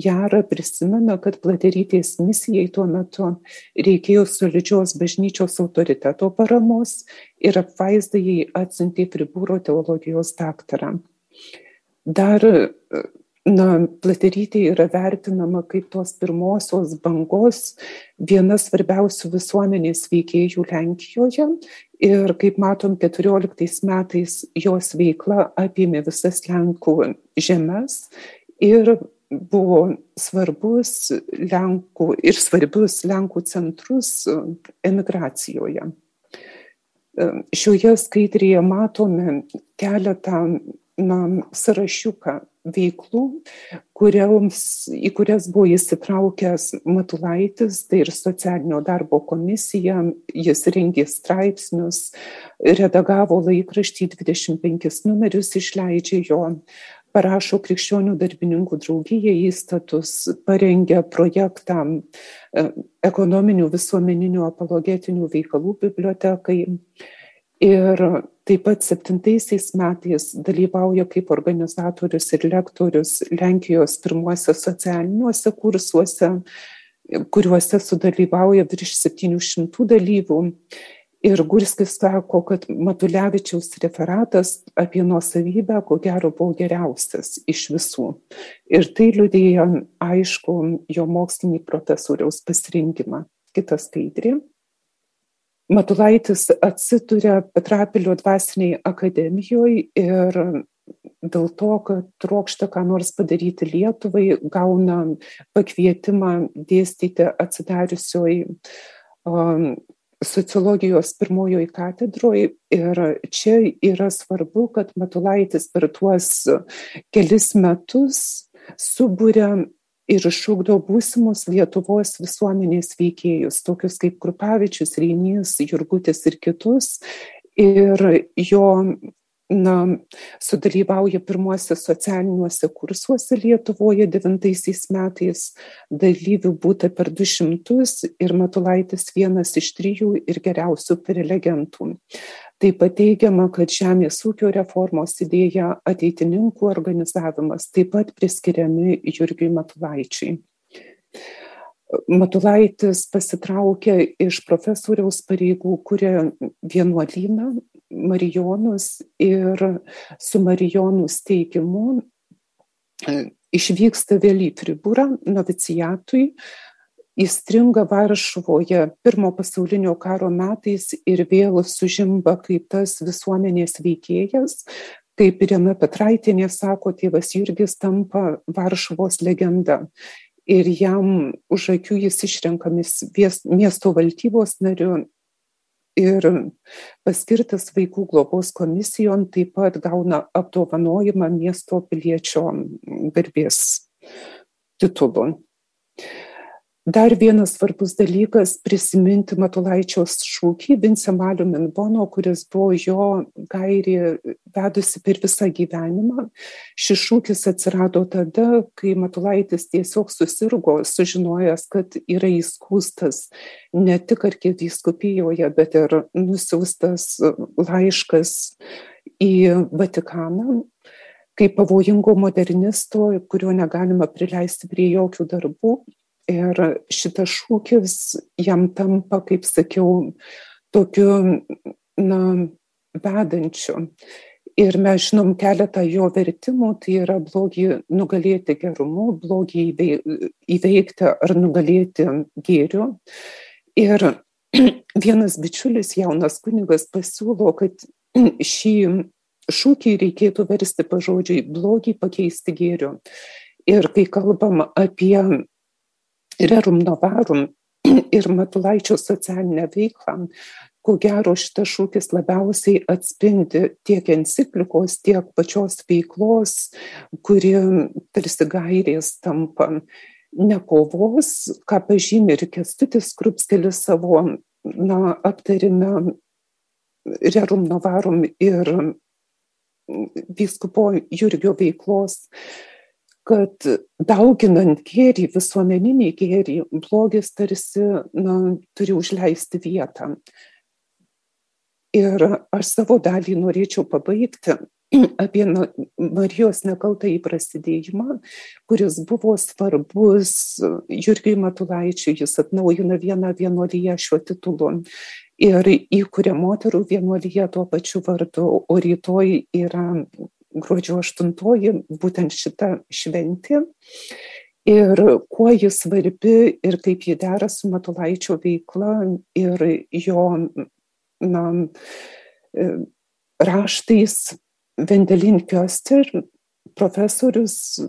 Jara 0.04 0.42
prisimena, 0.46 1.16
kad 1.22 1.38
platerytės 1.42 2.16
misijai 2.22 2.68
tuo 2.74 2.86
metu 2.90 3.32
reikėjo 3.78 4.26
solidžios 4.30 4.96
bažnyčios 5.00 5.58
autoriteto 5.62 6.30
paramos 6.34 7.04
ir 7.38 7.58
apvaizdai 7.62 8.50
atsintė 8.58 9.06
pribūro 9.10 9.60
teologijos 9.62 10.34
daktarą. 10.38 10.96
Dar 12.06 12.46
na, 13.52 13.66
Platerytė 14.02 14.62
yra 14.72 14.86
vertinama 14.90 15.62
kaip 15.68 15.90
tos 15.92 16.12
pirmosios 16.18 16.96
bangos 17.02 17.76
viena 18.18 18.58
svarbiausių 18.60 19.30
visuomenės 19.34 20.06
veikėjų 20.12 20.66
Lenkijoje. 20.70 21.46
Ir 22.00 22.34
kaip 22.40 22.58
matom, 22.62 22.96
14 23.00 23.84
metais 23.88 24.40
jos 24.56 24.92
veikla 24.96 25.50
apėmė 25.60 26.04
visas 26.06 26.40
Lenkų 26.48 26.96
žemės 27.36 28.06
ir 28.64 28.96
buvo 29.30 29.82
svarbus 30.18 31.10
Lenkų 31.30 32.14
ir 32.24 32.38
svarbius 32.40 33.02
Lenkų 33.06 33.44
centrus 33.46 34.12
emigracijoje. 34.86 35.90
Šioje 37.52 37.96
skaidrėje 38.00 38.62
matome 38.64 39.42
keletą 39.80 40.44
na, 41.02 41.20
sąrašiuką 41.56 42.38
veiklų, 42.70 43.22
kurioms, 43.96 44.60
į 44.92 45.10
kurias 45.16 45.48
buvo 45.52 45.70
įsitraukęs 45.72 46.82
Matulaitis, 46.84 47.82
tai 47.88 48.02
ir 48.04 48.12
socialinio 48.12 48.82
darbo 48.84 49.22
komisija, 49.24 50.02
jis 50.36 50.66
rengė 50.74 51.06
straipsnius, 51.08 52.10
redagavo 52.60 53.40
laikraštį 53.48 54.10
25 54.18 55.04
numerius, 55.08 55.54
išleidžia 55.56 56.20
jo, 56.28 56.42
parašo 57.16 57.58
krikščionių 57.64 58.14
darbininkų 58.20 58.78
draugija 58.84 59.32
įstatus, 59.48 60.12
parengia 60.46 61.02
projektą 61.02 61.82
e, 61.90 62.66
ekonominių 63.06 63.70
visuomeninių 63.72 64.44
apologetinių 64.46 65.30
veikalų 65.32 65.76
bibliotekai. 65.86 66.60
Ir 67.60 68.04
taip 68.50 68.64
pat 68.66 68.82
septintaisiais 68.82 69.70
metais 69.78 70.30
dalyvauja 70.34 71.06
kaip 71.10 71.30
organizatorius 71.30 72.32
ir 72.34 72.46
lektorius 72.50 73.20
Lenkijos 73.30 73.98
pirmuose 74.02 74.54
socialiniuose 74.58 75.52
kursuose, 75.54 76.32
kuriuose 77.30 77.78
sudalyvauja 77.84 78.66
virš 78.72 78.96
700 78.98 79.86
dalyvių. 79.94 80.40
Ir 81.20 81.42
Gurskis 81.44 81.98
sako, 82.00 82.40
kad 82.48 82.62
Matulevičiaus 82.72 83.74
referatas 83.82 84.54
apie 84.72 85.02
nuosavybę, 85.04 85.82
ko 85.84 85.98
gero, 86.00 86.30
buvo 86.32 86.54
geriausias 86.56 87.36
iš 87.44 87.66
visų. 87.74 88.06
Ir 88.72 88.88
tai 88.96 89.10
liudėja 89.18 89.66
aišku 90.00 90.56
jo 90.88 91.04
mokslinį 91.06 91.60
profesoriaus 91.68 92.40
pasirinkimą. 92.48 93.26
Kita 93.52 93.76
skaidrė. 93.76 94.38
Matulaitis 95.70 96.48
atsiduria 96.62 97.40
Petrapilio 97.54 98.16
dvasiniai 98.18 98.80
akademijoje 98.84 99.84
ir 99.98 100.38
dėl 101.22 101.46
to, 101.54 101.70
kad 101.86 102.08
trokšta 102.22 102.66
ką 102.72 102.82
nors 102.88 103.12
padaryti 103.14 103.68
Lietuvai, 103.68 104.24
gauna 104.50 105.04
pakvietimą 105.54 106.32
dėstyti 106.56 107.28
atsidariusioj 107.38 108.42
um, 109.28 109.76
sociologijos 110.24 111.14
pirmojoje 111.20 111.68
katedroje 111.72 112.50
ir 112.74 113.02
čia 113.32 113.60
yra 113.86 114.10
svarbu, 114.12 114.66
kad 114.74 114.90
Matulaitis 115.00 115.70
per 115.72 115.88
tuos 115.94 116.32
kelis 117.14 117.52
metus 117.54 118.24
subūrė 118.80 119.52
ir 120.10 120.26
išugdo 120.26 120.78
būsimus 120.86 121.46
Lietuvos 121.50 122.16
visuomenės 122.20 122.96
veikėjus, 122.98 123.62
tokius 123.66 124.00
kaip 124.02 124.18
Krupavičius, 124.22 124.96
Reinys, 125.00 125.56
Jurgutis 125.62 126.24
ir 126.30 126.40
kitus. 126.42 126.98
Ir 127.60 128.00
jo 128.38 128.66
na, 129.50 129.74
sudalyvauja 130.42 131.20
pirmuose 131.26 131.74
socialiniuose 131.76 132.70
kursuose 132.74 133.38
Lietuvoje 133.40 134.06
devintaisiais 134.10 134.86
metais, 134.94 135.50
dalyvių 135.90 136.54
būta 136.62 136.90
per 136.94 137.10
200 137.10 138.12
ir 138.22 138.36
Matulaitis 138.38 139.10
vienas 139.16 139.56
iš 139.58 139.72
trijų 139.78 140.12
ir 140.22 140.40
geriausių 140.44 141.00
prelegentų. 141.06 141.96
Taip 142.60 142.76
pat 142.82 142.92
teigiama, 142.98 143.46
kad 143.54 143.72
žemės 143.72 144.18
ūkio 144.28 144.50
reformos 144.52 145.14
idėja 145.24 145.78
ateitininkų 145.88 146.66
organizavimas 146.68 147.70
taip 147.72 147.94
pat 147.94 148.10
priskiriami 148.16 148.98
Jurgiui 149.16 149.48
Matulaičiui. 149.54 150.34
Matulaitis 152.12 153.06
pasitraukė 153.10 153.96
iš 154.22 154.42
profesoriaus 154.46 155.22
pareigų, 155.26 155.78
kurie 155.88 156.12
vienuolyną 156.62 157.54
Marijonus 157.90 159.00
ir 159.18 159.64
su 160.20 160.40
Marijonų 160.44 161.08
steigimu 161.10 161.84
e, 163.08 163.14
išvyksta 163.56 164.20
vėl 164.22 164.44
į 164.46 164.52
Friburą 164.60 165.08
novicijatui, 165.26 166.28
įstringa 167.20 167.84
Varšuvoje 167.90 168.86
pirmo 169.04 169.30
pasaulinio 169.36 169.94
karo 170.00 170.30
metais 170.32 170.90
ir 171.06 171.24
vėl 171.28 171.60
sužimba 171.66 172.36
kaip 172.40 172.70
tas 172.72 172.96
visuomenės 173.04 173.80
veikėjas, 173.84 174.64
kaip 175.20 175.42
Irena 175.44 175.76
Petraitinė 175.76 176.48
sako, 176.52 176.94
tėvas 176.96 177.34
Jurgis 177.36 177.76
tampa 177.76 178.40
Varšuvos 178.48 179.20
legenda. 179.26 179.82
Ir 180.50 180.66
jam 180.72 181.34
už 181.52 181.68
akių 181.76 182.00
jis 182.06 182.16
išrenkamis 182.26 182.94
miesto 183.44 183.92
valdybos 183.94 184.56
nariu 184.64 185.04
ir 186.00 186.26
paskirtas 187.04 187.68
vaikų 187.76 188.06
globos 188.10 188.50
komisijon 188.56 189.26
taip 189.34 189.52
pat 189.58 189.76
gauna 189.84 190.24
apdovanojimą 190.34 191.28
miesto 191.36 191.82
piliečio 191.84 192.48
garbės 193.14 193.60
titulu. 194.80 195.34
Dar 196.86 197.12
vienas 197.12 197.52
svarbus 197.58 197.92
dalykas- 197.92 198.54
prisiminti 198.64 199.36
Matulaičio 199.36 200.06
šūkį 200.08 200.78
Vince 200.80 201.12
Malio 201.12 201.44
Minbono, 201.44 202.06
kuris 202.10 202.46
buvo 202.48 202.72
jo 202.72 203.26
gairį 203.52 204.16
vedusi 204.56 205.02
per 205.04 205.20
visą 205.20 205.50
gyvenimą. 205.52 206.30
Šis 206.76 207.02
šūkis 207.04 207.44
atsirado 207.52 208.06
tada, 208.08 208.64
kai 208.74 208.94
Matulaitis 208.94 209.68
tiesiog 209.68 210.08
susirgo, 210.08 210.80
sužinojęs, 210.80 211.68
kad 211.68 212.00
yra 212.08 212.32
įskūstas 212.40 213.28
ne 213.74 213.98
tik 213.98 214.24
arkivyskupijoje, 214.24 215.54
bet 215.54 215.74
ir 215.74 216.08
nusiųstas 216.14 217.20
laiškas 217.60 218.56
į 219.20 219.68
Vatikaną 219.68 220.64
kaip 221.36 221.56
pavojingo 221.56 222.14
modernisto, 222.20 223.06
kurio 223.28 223.52
negalima 223.52 224.08
prileisti 224.12 224.68
prie 224.68 224.90
jokių 224.92 225.24
darbų. 225.28 225.78
Ir 226.30 226.62
šitas 226.92 227.32
šūkis 227.32 227.94
jam 228.38 228.68
tampa, 228.76 229.20
kaip 229.26 229.46
sakiau, 229.48 230.12
tokiu, 230.74 231.10
na, 231.98 232.20
vedančiu. 232.94 233.88
Ir 234.60 234.76
mes 234.82 235.06
žinom 235.08 235.34
keletą 235.40 235.82
jo 235.86 236.08
vertimų, 236.12 236.72
tai 236.82 236.96
yra 237.04 237.16
blogį 237.22 237.66
nugalėti 237.94 238.56
gerumu, 238.60 239.12
blogį 239.22 239.64
įveikti 240.50 241.06
ar 241.10 241.34
nugalėti 241.38 242.06
gėriu. 242.44 242.90
Ir 243.78 244.04
vienas 245.06 245.38
bičiulis, 245.40 245.94
jaunas 245.96 246.40
kunigas, 246.44 246.88
pasiūlo, 246.92 247.54
kad 247.56 247.86
šį 248.52 248.74
šūkį 249.50 249.94
reikėtų 250.02 250.46
versti 250.50 250.86
pažodžiui 250.86 251.40
blogį 251.46 251.96
pakeisti 252.00 252.54
gėriu. 252.54 252.98
Ir 253.70 253.88
kai 253.94 254.06
kalbam 254.10 254.64
apie 254.68 255.16
rerum 256.40 256.80
novarum 256.82 257.48
ir 258.16 258.28
Matulaičio 258.28 258.96
socialinę 259.00 259.66
veiklą, 259.74 260.26
ko 260.84 260.96
gero 261.00 261.34
šitas 261.36 261.68
šūkis 261.68 262.10
labiausiai 262.16 262.84
atspindi 262.88 263.66
tiek 263.84 264.08
enciklikos, 264.14 264.98
tiek 265.04 265.28
pačios 265.36 265.82
veiklos, 265.88 266.70
kuri 267.24 267.52
tarsi 268.14 268.46
gairės 268.48 269.18
tampa 269.20 269.68
ne 270.38 270.58
kovos, 270.66 271.34
ką 271.68 271.82
pažymė 271.88 272.38
ir 272.38 272.48
Kestutis 272.54 273.12
Krupskelis 273.18 273.82
savo 273.84 274.22
na, 274.64 275.16
aptarime 275.26 276.16
Rerum 277.04 277.64
Novarum 277.68 278.24
ir 278.40 278.72
vyskupo 280.38 280.92
Jurgio 281.10 281.54
veiklos 281.58 282.28
kad 283.28 283.66
dauginant 284.00 284.82
gėrį, 284.86 285.28
visuomeninį 285.34 286.10
gėrį, 286.18 286.56
blogis 286.86 287.32
tarsi 287.36 287.84
na, 288.16 288.36
turi 288.76 288.96
užleisti 288.96 289.60
vietą. 289.64 290.14
Ir 291.96 292.22
aš 292.54 292.76
savo 292.76 293.00
dalį 293.02 293.34
norėčiau 293.40 293.84
pabaigti 293.90 294.54
apie 295.24 295.46
Marijos 295.98 296.62
nekaltą 296.66 297.10
įprasidėjimą, 297.10 298.20
kuris 298.70 298.98
buvo 299.06 299.36
svarbus 299.38 300.32
Jurgiui 300.90 301.36
Matulaičiui, 301.38 302.16
jis 302.22 302.38
atnaujina 302.42 302.98
vieną 303.02 303.34
vienuolyje 303.38 303.96
šiuo 304.06 304.20
titulu 304.26 304.72
ir 305.40 305.70
įkuria 305.90 306.34
moterų 306.36 306.84
vienuolyje 306.90 307.46
tuo 307.54 307.64
pačiu 307.70 308.02
vardu, 308.06 308.46
o 308.68 308.76
rytoj 308.82 309.40
yra 309.56 309.86
gruodžio 310.54 310.98
8, 311.00 311.32
būtent 312.00 312.34
šita 312.34 312.80
šventė. 312.90 313.64
Ir 314.68 315.00
kuo 315.32 315.48
ji 315.50 315.70
svarbi 315.72 316.36
ir 316.62 316.76
kaip 316.84 317.06
ji 317.08 317.16
dera 317.18 317.48
su 317.48 317.70
Matulaičio 317.72 318.36
veikla 318.42 318.92
ir 319.38 319.64
jo 319.90 320.26
na, 321.20 321.44
e, 322.52 322.66
raštais 323.40 324.16
Vendelin 324.76 325.40
Kjoster, 325.48 326.04
profesorius 326.76 327.80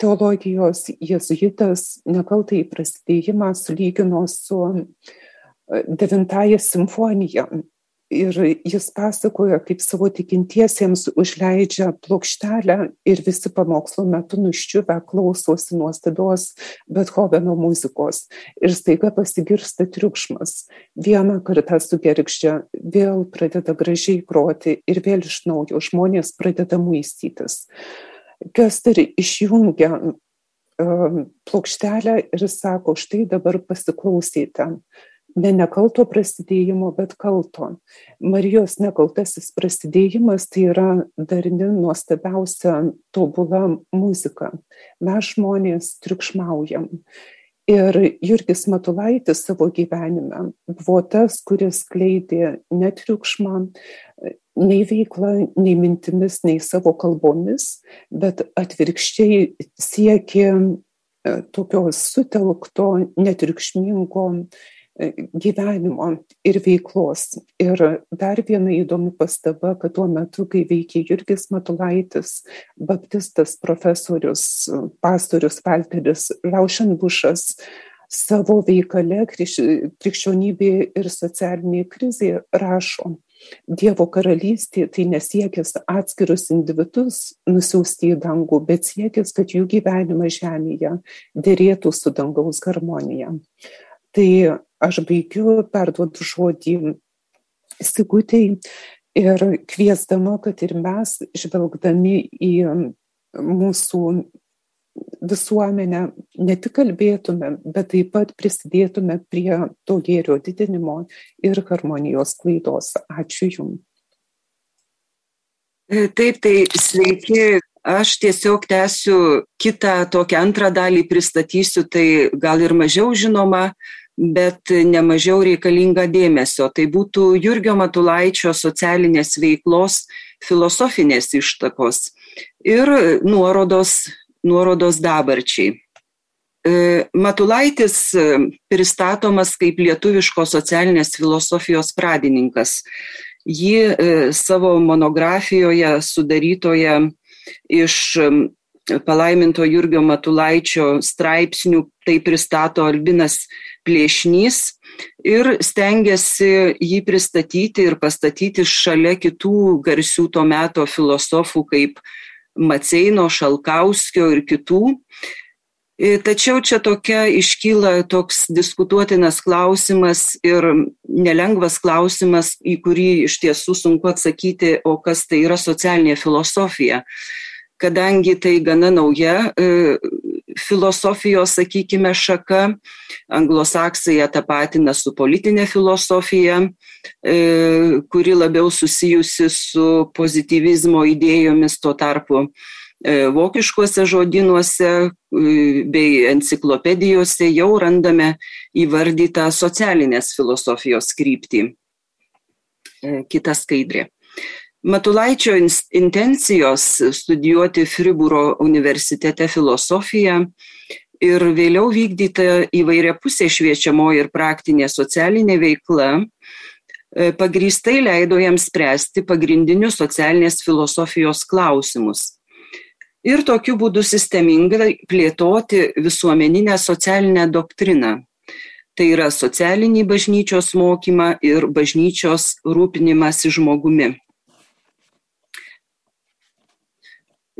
teologijos 0.00 0.86
jezuitas 1.02 2.00
nekaltai 2.06 2.62
prasidėjimą 2.70 3.52
sulygino 3.58 4.24
su 4.30 4.62
e, 4.70 4.86
devintąją 5.88 6.58
simfoniją 6.62 7.46
ir 8.12 8.36
jis 8.68 8.88
pasakoja, 8.94 9.58
kaip 9.64 9.80
savo 9.82 10.08
tikintiesiems 10.12 11.08
užleidžia 11.18 11.90
plokštelę 12.04 12.76
ir 13.08 13.22
visi 13.26 13.50
pamokslo 13.54 14.04
metu 14.08 14.40
nuščiuvę 14.42 14.98
klausosi 15.08 15.76
nuostabios 15.78 16.52
Bethoveno 16.86 17.56
muzikos. 17.58 18.26
Ir 18.60 18.74
staiga 18.76 19.12
pasigirsta 19.14 19.86
triukšmas. 19.90 20.66
Vieną 20.96 21.40
kartą 21.46 21.80
sugergždžia, 21.82 22.58
vėl 22.72 23.24
pradeda 23.32 23.74
gražiai 23.78 24.22
groti 24.26 24.78
ir 24.86 25.02
vėl 25.04 25.24
iš 25.26 25.42
naujo 25.48 25.80
žmonės 25.82 26.34
pradeda 26.38 26.80
muistytis. 26.82 27.64
Kester 28.52 28.98
išjungia 28.98 29.92
um, 30.02 31.24
plokštelę 31.48 32.16
ir 32.34 32.48
sako, 32.50 32.96
štai 32.98 33.24
dabar 33.30 33.60
pasiklausyti 33.62 34.68
ne 35.36 35.52
nekalto 35.56 36.04
prasidėjimo, 36.08 36.92
bet 36.96 37.14
kalto. 37.20 37.76
Marijos 38.20 38.78
nekaltasis 38.82 39.52
prasidėjimas 39.56 40.48
tai 40.52 40.66
yra 40.72 40.88
darni 41.16 41.70
nuostabiausia 41.72 42.80
tobula 43.14 43.64
muzika. 43.94 44.52
Mes 45.00 45.32
žmonės 45.34 45.96
triukšmaujam. 46.04 46.90
Ir 47.70 47.94
Jurgis 48.18 48.66
Matulaitis 48.66 49.44
savo 49.46 49.68
gyvenime 49.70 50.48
buvo 50.66 50.98
tas, 51.06 51.38
kuris 51.46 51.84
kleidė 51.86 52.56
netriukšmą, 52.74 53.60
nei 54.58 54.82
veiklą, 54.88 55.32
nei 55.56 55.76
mintimis, 55.78 56.40
nei 56.44 56.58
savo 56.60 56.92
kalbomis, 56.98 57.78
bet 58.10 58.42
atvirkščiai 58.58 59.54
siekė 59.80 60.48
e, 60.50 61.36
tokios 61.54 62.02
sutelkto, 62.10 62.88
netriukšmingo 63.16 64.26
gyvenimo 64.98 66.08
ir 66.44 66.58
veiklos. 66.64 67.38
Ir 67.62 67.80
dar 68.10 68.42
viena 68.48 68.72
įdomi 68.74 69.12
pastaba, 69.16 69.74
kad 69.80 69.94
tuo 69.96 70.08
metu, 70.10 70.46
kai 70.46 70.64
veikė 70.68 71.04
Jurgis 71.08 71.48
Matulaitis, 71.54 72.42
baptistas 72.76 73.56
profesorius, 73.62 74.68
pastorius 75.00 75.62
Valteris 75.64 76.28
Laušenbušas 76.44 77.56
savo 78.12 78.60
veikale 78.66 79.24
krikščionybė 79.30 80.72
ir 81.00 81.08
socialinė 81.08 81.86
krizė 81.88 82.42
rašo, 82.52 83.16
Dievo 83.66 84.06
karalystė 84.12 84.84
tai 84.92 85.04
nesiekis 85.10 85.74
atskirus 85.90 86.48
individus 86.54 87.32
nusiųsti 87.50 88.12
į 88.14 88.18
dangų, 88.22 88.60
bet 88.68 88.86
siekis, 88.86 89.32
kad 89.34 89.50
jų 89.54 89.64
gyvenimas 89.70 90.38
žemėje 90.38 90.92
dėrėtų 91.34 91.90
su 91.96 92.12
dangaus 92.14 92.62
harmonija. 92.66 93.32
Tai 94.12 94.28
aš 94.82 95.02
baigiu, 95.08 95.62
perduodu 95.72 96.26
žodį 96.26 96.76
Sigutėjai 97.82 98.58
ir 99.18 99.42
kviesdama, 99.68 100.36
kad 100.44 100.60
ir 100.62 100.74
mes, 100.78 101.16
žvelgdami 101.36 102.18
į 102.42 102.52
mūsų 103.32 104.02
visuomenę, 105.22 106.02
ne 106.38 106.56
tik 106.60 106.74
kalbėtume, 106.76 107.54
bet 107.64 107.92
taip 107.94 108.12
pat 108.12 108.34
prisidėtume 108.36 109.18
prie 109.32 109.56
to 109.88 109.98
gėrio 110.04 110.36
didinimo 110.36 111.06
ir 111.44 111.62
harmonijos 111.68 112.36
klaidos. 112.40 112.92
Ačiū 113.08 113.48
Jums. 113.48 113.80
Taip, 115.92 116.40
tai 116.40 116.64
sveiki. 116.78 117.60
Aš 117.82 118.12
tiesiog 118.22 118.62
tęsiu 118.70 119.16
kitą 119.58 120.04
tokią 120.14 120.38
antrą 120.38 120.68
dalį 120.70 121.00
pristatysiu, 121.10 121.82
tai 121.90 122.30
gal 122.30 122.62
ir 122.62 122.76
mažiau 122.78 123.08
žinoma 123.10 123.72
bet 124.16 124.70
nemažiau 124.70 125.42
reikalinga 125.44 126.06
dėmesio. 126.10 126.68
Tai 126.74 126.86
būtų 126.92 127.32
Jurgio 127.40 127.76
Matulaičio 127.78 128.52
socialinės 128.56 129.38
veiklos 129.40 130.04
filosofinės 130.42 131.32
ištakos 131.38 132.10
ir 132.66 132.90
nuorodos, 133.24 134.10
nuorodos 134.44 135.00
dabarčiai. 135.02 135.78
E, 136.62 136.72
Matulaitis 137.14 138.12
pristatomas 138.70 139.56
kaip 139.58 139.80
lietuviškos 139.82 140.54
socialinės 140.58 141.16
filosofijos 141.16 141.94
pradininkas. 141.96 142.82
E, 143.42 144.30
savo 144.30 144.76
monografijoje 144.78 145.96
sudarytoje 146.06 147.00
iš 147.66 147.96
palaiminto 149.06 149.64
Jurgio 149.64 150.02
Matulaičio 150.02 151.00
straipsnių 151.02 151.84
tai 152.06 152.18
pristato 152.22 152.86
Albinas 152.86 153.46
plėšnys 153.86 154.58
ir 155.26 155.56
stengiasi 155.64 156.78
jį 156.80 157.00
pristatyti 157.06 157.86
ir 157.88 157.98
pastatyti 158.02 158.66
šalia 158.68 159.14
kitų 159.20 159.82
garsių 159.86 160.28
to 160.32 160.44
meto 160.46 160.86
filosofų 160.86 161.64
kaip 161.70 162.02
Maceino, 162.58 163.28
Šalkauskio 163.32 164.28
ir 164.34 164.42
kitų. 164.44 164.82
Tačiau 166.02 166.58
čia 166.64 166.80
tokia 166.82 167.28
iškyla 167.30 168.02
toks 168.10 168.48
diskutuotinas 168.50 169.38
klausimas 169.44 170.32
ir 170.42 170.64
nelengvas 171.06 171.76
klausimas, 171.78 172.56
į 172.58 172.80
kurį 172.82 173.10
iš 173.28 173.38
tiesų 173.44 173.76
sunku 173.78 174.10
atsakyti, 174.10 174.80
o 174.82 174.96
kas 174.98 175.28
tai 175.30 175.44
yra 175.44 175.54
socialinė 175.60 176.16
filosofija. 176.18 177.04
Kadangi 177.78 178.34
tai 178.40 178.56
gana 178.66 178.90
nauja 178.94 179.52
e, 179.54 179.98
filosofijos, 180.58 181.56
sakykime, 181.58 182.12
šaka, 182.14 182.74
anglosaksai 183.32 184.18
ją 184.18 184.28
tapatina 184.32 184.94
su 184.94 185.14
politinė 185.16 185.66
filosofija, 185.70 186.60
e, 187.24 187.36
kuri 188.12 188.36
labiau 188.36 188.70
susijusi 188.70 189.48
su 189.52 189.88
pozitivizmo 190.16 191.04
idėjomis, 191.14 191.80
tuo 191.82 191.96
tarpu 191.98 192.46
E, 193.02 193.26
vokiškuose 193.34 194.04
žodynuose 194.06 194.88
e, 194.88 195.10
bei 195.90 196.22
enciklopedijose 196.30 197.48
jau 197.50 197.72
randame 197.82 198.36
įvardytą 198.78 199.48
socialinės 199.50 200.30
filosofijos 200.36 201.10
kryptį. 201.18 201.64
Kita 203.02 203.56
skaidrė. 203.58 204.06
Matulaičio 204.82 205.54
intencijos 205.94 206.84
studijuoti 207.14 207.84
Fribūro 207.86 208.56
universitete 208.64 209.46
filosofiją 209.46 210.40
ir 211.22 211.44
vėliau 211.54 211.86
vykdyta 211.94 212.66
įvairia 212.74 213.14
pusė 213.14 213.46
šviečiamoji 213.46 214.24
ir 214.24 214.30
praktinė 214.34 214.88
socialinė 214.90 215.58
veikla 215.62 216.08
pagrįstai 217.38 218.00
leido 218.02 218.40
jam 218.42 218.58
spręsti 218.58 219.22
pagrindinius 219.28 220.00
socialinės 220.02 220.64
filosofijos 220.66 221.44
klausimus 221.46 222.24
ir 223.22 223.44
tokiu 223.46 223.76
būdu 223.78 224.02
sistemingai 224.02 224.96
plėtoti 225.08 225.92
visuomeninę 226.02 226.78
socialinę 226.78 227.46
doktriną. 227.54 228.16
Tai 228.92 229.06
yra 229.08 229.30
socialinį 229.32 230.02
bažnyčios 230.04 230.74
mokymą 230.76 231.38
ir 231.40 231.64
bažnyčios 231.70 232.58
rūpinimąsi 232.66 233.48
žmogumi. 233.54 234.10
E, 234.12 234.20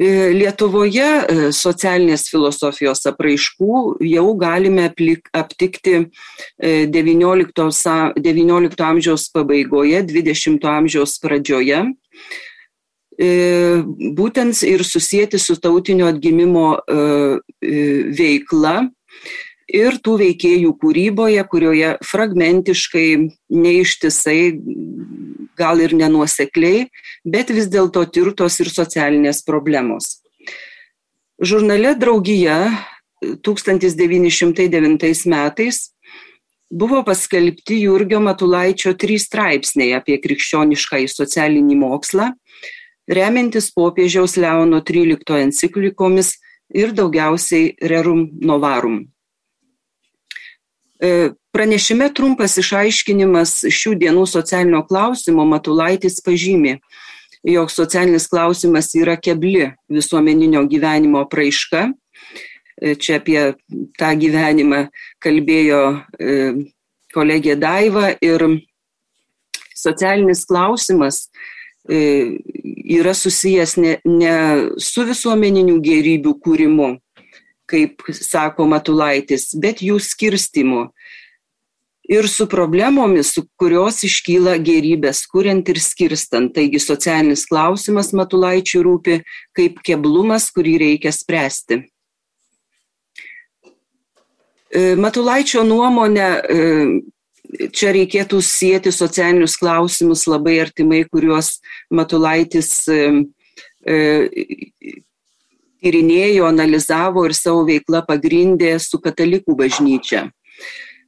Lietuvoje 0.01 1.05
e, 1.05 1.51
socialinės 1.53 2.25
filosofijos 2.33 3.05
apraiškų 3.11 3.99
jau 4.09 4.25
galime 4.41 4.87
aptikti 4.89 5.99
XIX, 6.57 7.53
e, 7.69 8.23
amžiaus 8.89 9.29
pabaigoje, 9.35 10.01
XX 10.09 10.57
amžiaus 10.79 11.19
pradžioje. 11.21 11.85
E, 13.21 13.29
būtent 14.17 14.63
ir 14.65 14.85
susijęti 14.89 15.39
su 15.39 15.59
tautinio 15.61 16.09
atgimimo 16.09 16.67
e, 16.81 16.97
e, 17.61 17.83
veikla 18.17 18.89
ir 19.69 19.99
tų 20.03 20.17
veikėjų 20.23 20.73
kūryboje, 20.81 21.45
kurioje 21.51 21.93
fragmentiškai, 22.07 23.07
neištisai, 23.53 24.41
gal 25.59 25.83
ir 25.85 25.95
nenuosekliai, 25.97 26.89
bet 27.25 27.53
vis 27.55 27.69
dėlto 27.73 28.05
tirtos 28.11 28.59
ir 28.63 28.73
socialinės 28.73 29.43
problemos. 29.47 30.19
Žurnale 31.43 31.95
Draugija 31.99 32.59
1909 33.43 35.27
metais 35.31 35.81
buvo 36.73 37.03
paskelbti 37.05 37.83
Jurgio 37.83 38.21
Matulaičio 38.23 38.95
trys 38.99 39.27
straipsniai 39.29 39.97
apie 39.99 40.19
krikščionišką 40.23 41.03
į 41.05 41.11
socialinį 41.13 41.79
mokslą 41.83 42.33
remiantis 43.09 43.71
popiežiaus 43.75 44.37
Leono 44.37 44.81
XIII 44.81 45.43
enciklikomis 45.43 46.37
ir 46.75 46.93
daugiausiai 46.97 47.77
Rerum 47.83 48.29
Novarum. 48.41 49.12
E, 51.03 51.33
pranešime 51.51 52.07
trumpas 52.15 52.55
išaiškinimas 52.63 53.65
šių 53.75 53.97
dienų 53.99 54.23
socialinio 54.31 54.85
klausimo 54.87 55.43
Matulaitis 55.51 56.21
pažymė, 56.23 56.77
jog 57.43 57.73
socialinis 57.75 58.29
klausimas 58.31 58.93
yra 58.95 59.17
kebli 59.19 59.73
visuomeninio 59.91 60.63
gyvenimo 60.71 61.25
praiška. 61.33 61.89
E, 62.79 62.95
čia 62.95 63.19
apie 63.19 63.41
tą 63.99 64.13
gyvenimą 64.21 64.85
kalbėjo 65.23 65.83
e, 66.23 66.39
kolegė 67.13 67.59
Daiva 67.59 68.15
ir 68.23 68.47
socialinis 69.75 70.47
klausimas 70.47 71.27
yra 71.83 73.11
susijęs 73.11 73.73
ne, 73.83 73.97
ne 74.07 74.35
su 74.79 75.03
visuomeninių 75.03 75.81
gerybių 75.83 76.37
kūrimu, 76.45 76.93
kaip 77.73 78.05
sako 78.13 78.69
Matulaitis, 78.71 79.51
bet 79.59 79.83
jų 79.85 79.99
skirstimu. 80.03 80.87
Ir 82.13 82.27
su 82.29 82.49
problemomis, 82.51 83.31
su 83.33 83.45
kurios 83.57 84.03
iškyla 84.05 84.57
gerybės, 84.61 85.23
kuriant 85.31 85.69
ir 85.71 85.79
skirstant. 85.81 86.51
Taigi 86.57 86.81
socialinis 86.83 87.47
klausimas 87.49 88.11
Matulaičiui 88.19 88.83
rūpi 88.85 89.19
kaip 89.57 89.79
keblumas, 89.87 90.51
kurį 90.53 90.77
reikia 90.83 91.15
spręsti. 91.15 91.85
E, 94.73 94.83
Matulaičio 94.99 95.63
nuomonė 95.69 96.27
e, 96.27 96.67
čia 97.77 97.93
reikėtų 97.93 98.41
sieti 98.45 98.93
socialinius 98.95 99.59
klausimus 99.61 100.25
labai 100.31 100.59
artimai, 100.65 101.05
kuriuos 101.13 101.59
Matulaitis 101.93 102.73
e, 102.89 103.01
tyrinėjo, 105.83 106.47
analizavo 106.49 107.27
ir 107.29 107.35
savo 107.37 107.67
veiklą 107.69 108.05
pagrindė 108.09 108.77
su 108.83 109.01
katalikų 109.03 109.57
bažnyčia. 109.59 110.29